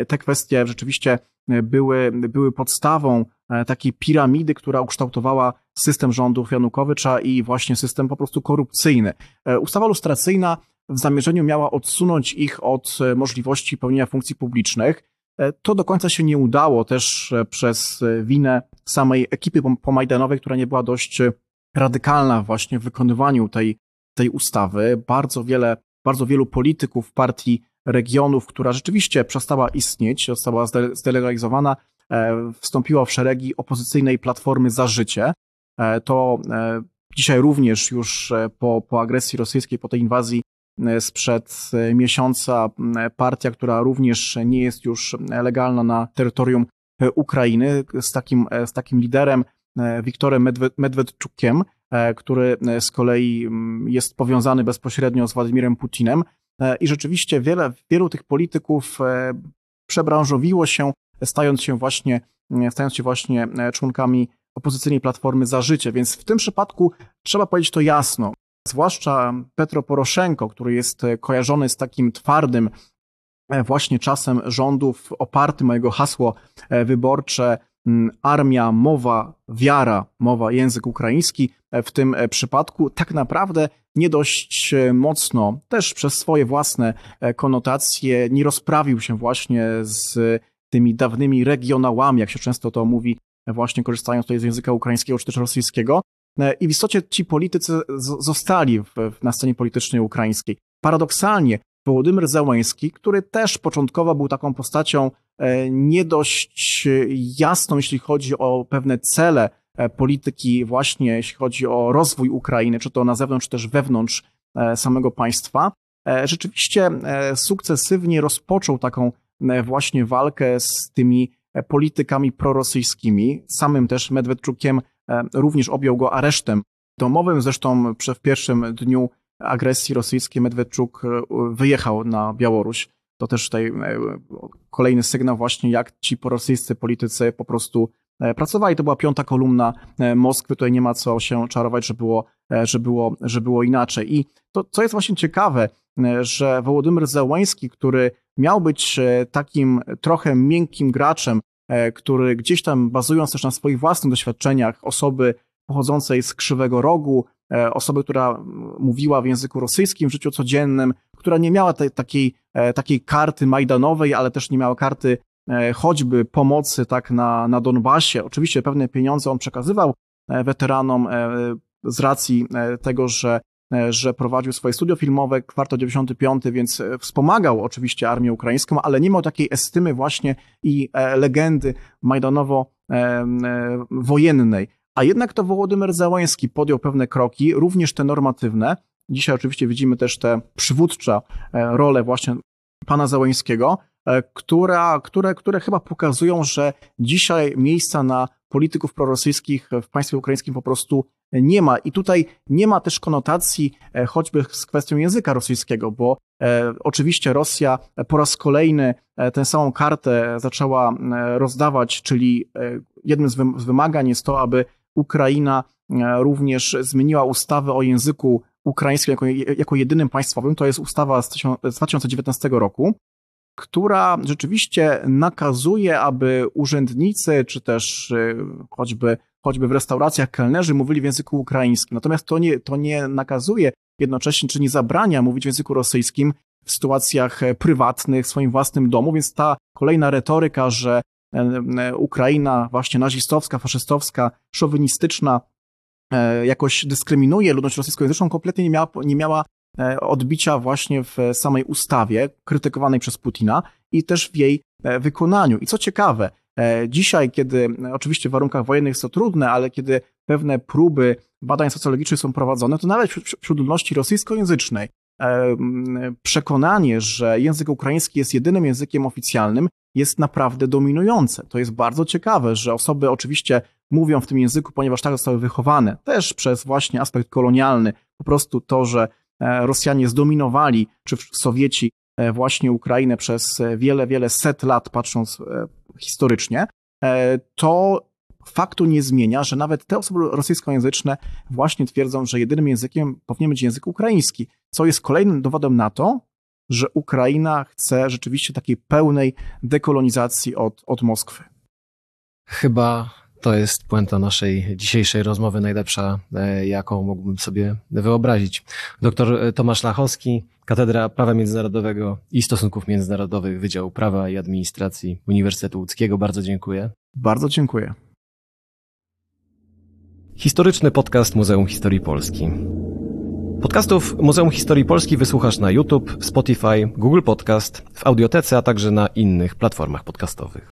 Te 0.07 0.17
kwestie 0.17 0.67
rzeczywiście 0.67 1.19
były, 1.63 2.11
były 2.13 2.51
podstawą 2.51 3.26
takiej 3.67 3.93
piramidy, 3.93 4.53
która 4.53 4.82
ukształtowała 4.82 5.53
system 5.78 6.13
rządów 6.13 6.51
Janukowycza 6.51 7.19
i 7.19 7.43
właśnie 7.43 7.76
system 7.76 8.07
po 8.07 8.17
prostu 8.17 8.41
korupcyjny. 8.41 9.13
Ustawa 9.61 9.88
lustracyjna 9.88 10.57
w 10.89 10.99
zamierzeniu 10.99 11.43
miała 11.43 11.72
odsunąć 11.72 12.34
ich 12.34 12.63
od 12.63 12.97
możliwości 13.15 13.78
pełnienia 13.78 14.05
funkcji 14.05 14.36
publicznych. 14.36 15.11
E, 15.42 15.54
to 15.62 15.76
do 15.76 15.84
końca 15.84 16.10
się 16.10 16.24
nie 16.24 16.38
udało 16.38 16.86
też 16.86 17.32
e, 17.32 17.46
przez 17.46 18.02
e, 18.02 18.24
winę 18.24 18.62
samej 18.86 19.28
ekipy 19.32 19.62
pomajdanowej, 19.82 20.39
która 20.39 20.56
nie 20.56 20.68
była 20.68 20.84
dość 20.84 21.22
radykalna 21.76 22.44
właśnie 22.44 22.80
w 22.80 22.84
wykonywaniu 22.84 23.50
tej, 23.50 23.78
tej 24.14 24.30
ustawy. 24.30 25.04
Bardzo 25.08 25.44
wiele, 25.44 25.78
bardzo 26.06 26.26
wielu 26.26 26.46
polityków 26.46 27.14
partii 27.14 27.62
regionów, 27.86 28.46
która 28.46 28.74
rzeczywiście 28.74 29.24
przestała 29.24 29.70
istnieć, 29.70 30.28
została 30.28 30.66
zdelegalizowana, 30.94 31.76
wstąpiła 32.60 33.06
w 33.06 33.12
szeregi 33.12 33.58
opozycyjnej 33.58 34.20
Platformy 34.20 34.70
za 34.70 34.88
Życie. 34.88 35.34
To 36.04 36.39
dzisiaj 37.16 37.39
również 37.39 37.92
już 37.92 38.34
po, 38.60 38.82
po 38.82 39.02
agresji 39.02 39.38
rosyjskiej, 39.38 39.80
po 39.80 39.88
tej 39.88 40.00
inwazji 40.00 40.42
sprzed 40.99 41.72
e, 41.74 41.93
miesiąca 41.93 42.69
partia, 43.15 43.51
która 43.51 43.82
również 43.82 44.38
nie 44.45 44.63
jest 44.63 44.86
już 44.86 45.15
legalna 45.30 45.84
na 45.84 46.07
terytorium 46.13 46.65
e, 47.01 47.11
Ukrainy, 47.11 47.84
z 48.01 48.11
takim, 48.11 48.47
z 48.65 48.74
takim 48.74 48.99
liderem 48.99 49.45
Wiktorem 50.03 50.49
Medwedczukiem, 50.78 51.63
który 52.15 52.57
z 52.80 52.91
kolei 52.91 53.49
jest 53.86 54.15
powiązany 54.15 54.63
bezpośrednio 54.63 55.28
z 55.28 55.34
Władimirem 55.34 55.76
Putinem. 55.76 56.24
I 56.80 56.88
rzeczywiście 56.88 57.41
wiele, 57.41 57.72
wielu 57.89 58.09
tych 58.09 58.24
polityków 58.24 58.99
przebranżowiło 59.89 60.65
się, 60.65 60.93
stając 61.24 61.61
się 61.61 61.78
właśnie, 61.78 62.22
stając 62.69 62.95
się 62.95 63.03
właśnie 63.03 63.47
członkami 63.74 64.30
opozycyjnej 64.55 65.01
Platformy 65.01 65.45
za 65.45 65.61
Życie. 65.61 65.91
Więc 65.91 66.15
w 66.15 66.24
tym 66.24 66.38
przypadku 66.38 66.91
trzeba 67.24 67.45
powiedzieć 67.45 67.72
to 67.72 67.82
jasno. 67.82 68.34
Zwłaszcza 68.68 69.34
Petro 69.55 69.84
Poroszenko, 69.84 70.49
który 70.49 70.74
jest 70.74 71.01
kojarzony 71.20 71.70
z 71.70 71.78
takim 71.78 72.12
twardym 72.12 72.70
e, 73.49 73.64
właśnie 73.64 73.99
czasem 73.99 74.41
rządów 74.45 75.14
opartym 75.20 75.70
o 75.70 75.74
jego 75.74 75.91
hasło 75.91 76.34
e, 76.70 76.86
wyborcze 76.86 77.57
armia, 78.22 78.72
mowa, 78.72 79.34
wiara, 79.49 80.05
mowa, 80.20 80.51
język 80.51 80.88
ukraiński. 80.88 81.49
E, 81.72 81.84
w 81.84 81.91
tym 81.91 82.16
przypadku 82.30 82.89
tak 82.89 83.14
naprawdę 83.14 83.70
nie 83.95 84.09
dość 84.09 84.76
mocno, 84.93 85.59
też 85.68 85.93
przez 85.93 86.14
swoje 86.14 86.45
własne 86.45 86.93
konotacje, 87.36 88.30
nie 88.32 88.43
rozprawił 88.43 88.99
się 88.99 89.18
właśnie 89.18 89.68
z 89.82 90.18
tymi 90.70 90.95
dawnymi 90.95 91.43
regionałami, 91.43 92.20
jak 92.20 92.30
się 92.30 92.39
często 92.39 92.72
to 92.72 92.86
mówi, 92.86 93.18
właśnie 93.47 93.84
korzystając 93.84 94.26
tutaj 94.26 94.39
z 94.39 94.43
języka 94.43 94.72
ukraińskiego 94.72 95.20
czy 95.20 95.26
też 95.26 95.38
rosyjskiego, 95.38 96.01
E, 96.01 96.20
I 96.60 96.68
w 96.68 96.70
istocie 96.70 97.04
ci 97.04 97.26
politycy 97.26 97.80
zostali 98.20 98.80
w, 98.80 99.24
na 99.24 99.32
scenie 99.32 99.56
politycznej 99.56 100.02
ukraińskiej. 100.02 100.58
Paradoksalnie 100.82 101.60
Wołodymyr 101.86 102.28
Załęski, 102.28 102.92
który 102.92 103.22
też 103.22 103.58
początkowo 103.58 104.16
był 104.16 104.28
taką 104.28 104.54
postacią 104.54 105.12
e, 105.38 105.70
nie 105.70 106.06
dość 106.06 106.88
jasną, 107.40 107.78
jeśli 107.78 108.00
chodzi 108.00 108.38
o 108.38 108.66
pewne 108.70 109.00
cele 109.00 109.50
e, 109.78 109.90
polityki, 109.90 110.66
właśnie 110.66 111.08
jeśli 111.08 111.36
chodzi 111.36 111.68
o 111.68 111.92
rozwój 111.92 112.30
Ukrainy, 112.30 112.80
czy 112.80 112.90
to 112.90 113.04
na 113.04 113.16
zewnątrz, 113.16 113.46
czy 113.46 113.52
też 113.52 113.68
wewnątrz 113.68 114.24
samego 114.76 115.12
państwa, 115.12 115.72
rzeczywiście 116.24 116.90
sukcesywnie 117.36 118.22
rozpoczął 118.22 118.80
taką 118.80 119.12
właśnie 119.64 120.06
walkę 120.06 120.60
z 120.60 120.92
tymi 120.94 121.32
politykami 121.68 122.32
prorosyjskimi, 122.32 123.44
samym 123.48 123.88
też 123.88 124.12
Medwedczukiem 124.12 124.82
E, 124.82 125.01
również 125.34 125.70
objął 125.70 125.97
go 125.97 126.14
aresztem 126.14 126.62
domowym. 126.99 127.41
Zresztą 127.41 127.93
w 128.16 128.20
pierwszym 128.20 128.76
dniu 128.76 129.09
agresji 129.39 129.95
rosyjskiej 129.95 130.41
Medwedczuk 130.41 131.01
e, 131.05 131.22
wyjechał 131.51 132.03
na 132.03 132.34
Białoruś. 132.34 132.89
To 133.18 133.28
też 133.28 133.45
tutaj 133.45 133.68
e, 133.68 133.99
kolejny 134.70 135.03
sygnał 135.03 135.38
właśnie, 135.38 135.72
jak 135.72 135.99
ci 135.99 136.18
porosyjscy 136.18 136.76
politycy 136.76 137.32
po 137.32 137.45
prostu 137.45 137.89
pracowali. 138.36 138.76
To 138.76 138.84
była 138.84 138.95
piąta 138.95 139.24
kolumna 139.24 139.74
Moskwy, 140.16 140.55
tutaj 140.55 140.72
nie 140.72 140.82
ma 140.82 140.93
co 140.93 141.20
się 141.20 141.47
czarować, 141.47 141.86
że 141.86 141.93
było, 141.93 142.26
że 142.64 142.80
było, 142.80 143.16
że 143.22 143.41
było 143.41 143.64
inaczej. 143.64 144.16
I 144.16 144.26
to, 144.51 144.64
co 144.64 144.82
jest 144.82 144.91
właśnie 144.91 145.16
ciekawe, 145.16 145.70
że 146.22 146.62
Wołodymyr 146.62 147.07
Zełański, 147.07 147.70
który 147.70 148.12
miał 148.38 148.62
być 148.62 148.99
takim 149.32 149.82
trochę 150.01 150.36
miękkim 150.36 150.91
graczem, 150.91 151.41
E, 151.41 151.51
który 151.93 152.36
gdzieś 152.36 152.63
tam 152.63 152.89
bazując 152.89 153.32
też 153.32 153.43
na 153.43 153.51
swoich 153.51 153.80
własnych 153.80 154.11
doświadczeniach, 154.11 154.80
osoby 154.82 155.36
pochodzącej 155.65 156.24
z 156.24 156.34
Krzywego 156.34 156.82
Rogu, 156.82 157.26
e, 157.53 157.74
osoby, 157.74 158.03
która 158.03 158.43
mówiła 158.80 159.22
w 159.22 159.26
języku 159.26 159.59
rosyjskim 159.59 160.09
w 160.09 160.11
życiu 160.11 160.32
codziennym, 160.32 160.93
która 161.17 161.38
nie 161.38 161.51
miała 161.51 161.74
tej, 161.74 161.91
takiej, 161.91 162.36
e, 162.53 162.74
takiej 162.74 163.01
karty 163.01 163.47
majdanowej, 163.47 164.13
ale 164.13 164.32
też 164.32 164.49
nie 164.49 164.57
miała 164.57 164.76
karty 164.76 165.17
choćby 165.76 166.26
pomocy 166.26 166.86
tak 166.86 167.11
na, 167.11 167.47
na 167.47 167.61
Donbasie. 167.61 168.24
Oczywiście 168.24 168.61
pewne 168.61 168.88
pieniądze 168.88 169.32
on 169.32 169.38
przekazywał 169.38 169.93
weteranom 170.30 171.07
z 171.84 171.99
racji 171.99 172.47
tego, 172.82 173.07
że 173.07 173.39
E, 173.39 173.51
że 173.89 174.13
prowadził 174.13 174.53
swoje 174.53 174.74
studio 174.74 174.95
filmowe, 174.95 175.41
kwartał 175.41 175.80
95, 175.80 176.43
więc 176.51 176.82
e, 176.82 176.97
wspomagał 176.97 177.63
oczywiście 177.63 178.09
armię 178.09 178.34
ukraińską, 178.34 178.82
ale 178.82 179.01
nie 179.01 179.09
miał 179.09 179.22
takiej 179.22 179.47
estymy 179.51 179.93
właśnie 179.93 180.36
i 180.63 180.89
e, 180.93 181.17
legendy 181.17 181.74
majdanowo-wojennej. 182.03 184.67
A 184.95 185.03
jednak 185.03 185.34
to 185.34 185.43
Wołodymyr 185.43 185.93
Załański 185.93 186.49
podjął 186.49 186.80
pewne 186.80 187.07
kroki, 187.07 187.53
również 187.53 187.93
te 187.93 188.03
normatywne. 188.03 188.78
Dzisiaj 189.09 189.36
oczywiście 189.36 189.67
widzimy 189.67 189.97
też 189.97 190.19
te 190.19 190.41
przywódcze 190.55 191.19
role 191.53 192.03
właśnie 192.03 192.36
pana 192.86 193.07
Załańskiego, 193.07 193.78
która, 194.34 194.99
które, 195.03 195.36
które 195.36 195.59
chyba 195.59 195.80
pokazują, 195.80 196.43
że 196.43 196.74
dzisiaj 196.99 197.53
miejsca 197.57 198.03
na 198.03 198.28
polityków 198.52 198.93
prorosyjskich 198.93 199.70
w 199.82 199.89
państwie 199.89 200.18
ukraińskim 200.18 200.54
po 200.54 200.62
prostu 200.62 201.06
nie 201.32 201.62
ma. 201.62 201.78
I 201.78 201.91
tutaj 201.91 202.26
nie 202.49 202.68
ma 202.68 202.80
też 202.80 202.99
konotacji 202.99 203.74
e, 203.93 204.06
choćby 204.06 204.45
z 204.52 204.66
kwestią 204.66 204.97
języka 204.97 205.34
rosyjskiego, 205.34 205.91
bo 205.91 206.18
e, 206.41 206.74
oczywiście 206.80 207.34
Rosja 207.34 207.80
po 208.08 208.18
raz 208.18 208.38
kolejny 208.38 208.93
e, 209.18 209.32
tę 209.32 209.45
samą 209.45 209.72
kartę 209.72 210.39
zaczęła 210.39 210.93
rozdawać, 211.38 212.02
czyli 212.02 212.49
jednym 213.04 213.30
z 213.30 213.36
wymagań 213.66 214.10
jest 214.10 214.26
to, 214.26 214.39
aby 214.39 214.66
Ukraina 214.95 215.64
również 216.20 216.78
zmieniła 216.80 217.24
ustawę 217.24 217.74
o 217.74 217.82
języku 217.82 218.41
ukraińskim 218.64 219.12
jako, 219.12 219.26
jako 219.58 219.76
jedynym 219.76 220.10
państwowym. 220.10 220.56
To 220.56 220.66
jest 220.66 220.80
ustawa 220.80 221.22
z 221.22 221.30
2019 221.64 222.49
roku 222.52 222.95
która 223.62 224.18
rzeczywiście 224.24 225.01
nakazuje, 225.07 225.99
aby 225.99 226.45
urzędnicy, 226.53 227.45
czy 227.45 227.62
też 227.62 228.12
y, 228.12 228.36
choćby, 228.70 229.18
choćby 229.43 229.68
w 229.68 229.72
restauracjach 229.72 230.32
kelnerzy 230.32 230.74
mówili 230.74 231.01
w 231.01 231.03
języku 231.03 231.39
ukraińskim. 231.39 231.95
Natomiast 231.95 232.26
to 232.26 232.38
nie, 232.38 232.59
to 232.59 232.76
nie 232.76 233.07
nakazuje 233.07 233.72
jednocześnie, 233.99 234.49
czy 234.49 234.62
nie 234.62 234.70
zabrania 234.70 235.22
mówić 235.22 235.43
w 235.43 235.45
języku 235.45 235.74
rosyjskim 235.74 236.34
w 236.66 236.72
sytuacjach 236.72 237.43
e, 237.43 237.55
prywatnych, 237.55 238.26
w 238.26 238.30
swoim 238.30 238.51
własnym 238.51 238.89
domu, 238.89 239.14
więc 239.14 239.34
ta 239.34 239.57
kolejna 239.76 240.09
retoryka, 240.12 240.70
że 240.70 241.01
e, 241.34 241.39
e, 241.78 241.95
Ukraina 241.95 242.70
właśnie 242.72 242.99
nazistowska, 242.99 243.59
faszystowska, 243.59 244.32
szowinistyczna 244.51 245.41
jakoś 246.43 246.86
dyskryminuje 246.86 247.53
ludność 247.53 247.78
rosyjskojęzyczną, 247.78 248.30
kompletnie 248.30 248.64
nie 248.64 248.70
miała, 248.70 248.88
nie 249.03 249.16
miała 249.16 249.45
odbicia 250.01 250.57
właśnie 250.57 251.03
w 251.03 251.17
samej 251.34 251.63
ustawie 251.63 252.30
krytykowanej 252.43 252.99
przez 252.99 253.17
Putina 253.17 253.63
i 253.91 254.03
też 254.03 254.30
w 254.30 254.36
jej 254.36 254.63
wykonaniu. 254.99 255.57
I 255.57 255.65
co 255.65 255.78
ciekawe, 255.78 256.30
dzisiaj, 256.88 257.32
kiedy 257.32 257.69
oczywiście 257.93 258.30
w 258.30 258.32
warunkach 258.32 258.65
wojennych 258.65 258.99
to 258.99 259.09
trudne, 259.09 259.51
ale 259.51 259.69
kiedy 259.69 260.01
pewne 260.26 260.59
próby 260.59 261.15
badań 261.41 261.69
socjologicznych 261.69 262.19
są 262.19 262.34
prowadzone, 262.34 262.78
to 262.78 262.88
nawet 262.88 263.11
wśród 263.41 263.59
ludności 263.59 263.95
rosyjskojęzycznej 263.95 264.89
przekonanie, 266.22 267.01
że 267.01 267.39
język 267.39 267.69
ukraiński 267.69 268.19
jest 268.19 268.34
jedynym 268.34 268.65
językiem 268.65 269.05
oficjalnym, 269.05 269.69
jest 269.95 270.19
naprawdę 270.19 270.67
dominujące. 270.67 271.43
To 271.49 271.59
jest 271.59 271.72
bardzo 271.72 272.05
ciekawe, 272.05 272.55
że 272.55 272.74
osoby 272.74 273.09
oczywiście 273.09 273.61
mówią 273.91 274.22
w 274.22 274.28
tym 274.28 274.39
języku, 274.39 274.72
ponieważ 274.72 275.01
tak 275.01 275.13
zostały 275.13 275.39
wychowane, 275.39 275.97
też 276.03 276.34
przez 276.34 276.65
właśnie 276.65 277.01
aspekt 277.01 277.30
kolonialny, 277.30 277.93
po 278.17 278.24
prostu 278.24 278.61
to, 278.61 278.86
że 278.86 279.03
e, 279.03 279.07
Rosjanie 279.42 280.08
zdominowali, 280.08 280.88
czy 281.08 281.18
Sowieci 281.32 281.92
e, 282.18 282.32
właśnie 282.32 282.72
Ukrainę 282.72 283.18
przez 283.18 283.62
wiele, 283.78 284.08
wiele 284.08 284.30
set 284.30 284.64
lat, 284.64 284.89
patrząc 284.89 285.39
e, 285.39 285.68
historycznie, 286.00 286.68
to 287.56 288.02
faktu 288.46 288.86
nie 288.86 289.02
zmienia, 289.02 289.44
że 289.44 289.56
nawet 289.56 289.86
te 289.86 289.98
osoby 289.98 290.20
rosyjskojęzyczne 290.32 291.18
właśnie 291.50 291.86
twierdzą, 291.86 292.26
że 292.26 292.39
jedynym 292.39 292.68
językiem 292.68 293.20
powinien 293.26 293.50
być 293.50 293.62
język 293.62 293.88
ukraiński, 293.88 294.48
co 294.74 294.86
jest 294.86 295.02
kolejnym 295.02 295.42
dowodem 295.42 295.76
na 295.76 295.89
to, 295.89 296.20
że 296.70 296.88
Ukraina 296.94 297.64
chce 297.64 298.10
rzeczywiście 298.10 298.54
takiej 298.54 298.78
pełnej 298.78 299.36
dekolonizacji 299.64 300.56
od, 300.56 300.84
od 300.88 301.02
Moskwy. 301.02 301.44
Chyba 302.48 303.10
to 303.42 303.56
jest 303.56 303.84
puenta 303.84 304.20
naszej 304.20 304.78
dzisiejszej 304.78 305.24
rozmowy, 305.24 305.62
najlepsza, 305.62 306.20
e, 306.36 306.68
jaką 306.68 307.04
mógłbym 307.04 307.38
sobie 307.38 307.76
wyobrazić. 307.92 308.64
Doktor 309.02 309.54
Tomasz 309.54 309.84
Lachowski, 309.84 310.44
Katedra 310.66 311.10
Prawa 311.10 311.34
Międzynarodowego 311.34 312.18
i 312.32 312.42
Stosunków 312.42 312.88
Międzynarodowych 312.88 313.60
Wydziału 313.60 313.92
Prawa 313.92 314.30
i 314.30 314.38
Administracji 314.38 315.22
Uniwersytetu 315.28 315.80
Łódzkiego. 315.80 316.18
Bardzo 316.18 316.42
dziękuję. 316.42 316.89
Bardzo 317.16 317.50
dziękuję. 317.50 317.94
Historyczny 320.36 320.92
podcast 320.92 321.36
Muzeum 321.36 321.68
Historii 321.68 322.00
Polski. 322.00 322.50
Podcastów 323.62 324.16
Muzeum 324.20 324.52
Historii 324.52 324.86
Polski 324.86 325.18
wysłuchasz 325.18 325.60
na 325.60 325.72
YouTube, 325.72 326.18
Spotify, 326.22 326.92
Google 326.98 327.22
Podcast, 327.22 327.84
w 327.94 328.08
Audiotece, 328.08 328.58
a 328.58 328.62
także 328.62 328.92
na 328.92 329.08
innych 329.08 329.56
platformach 329.56 330.04
podcastowych. 330.04 330.68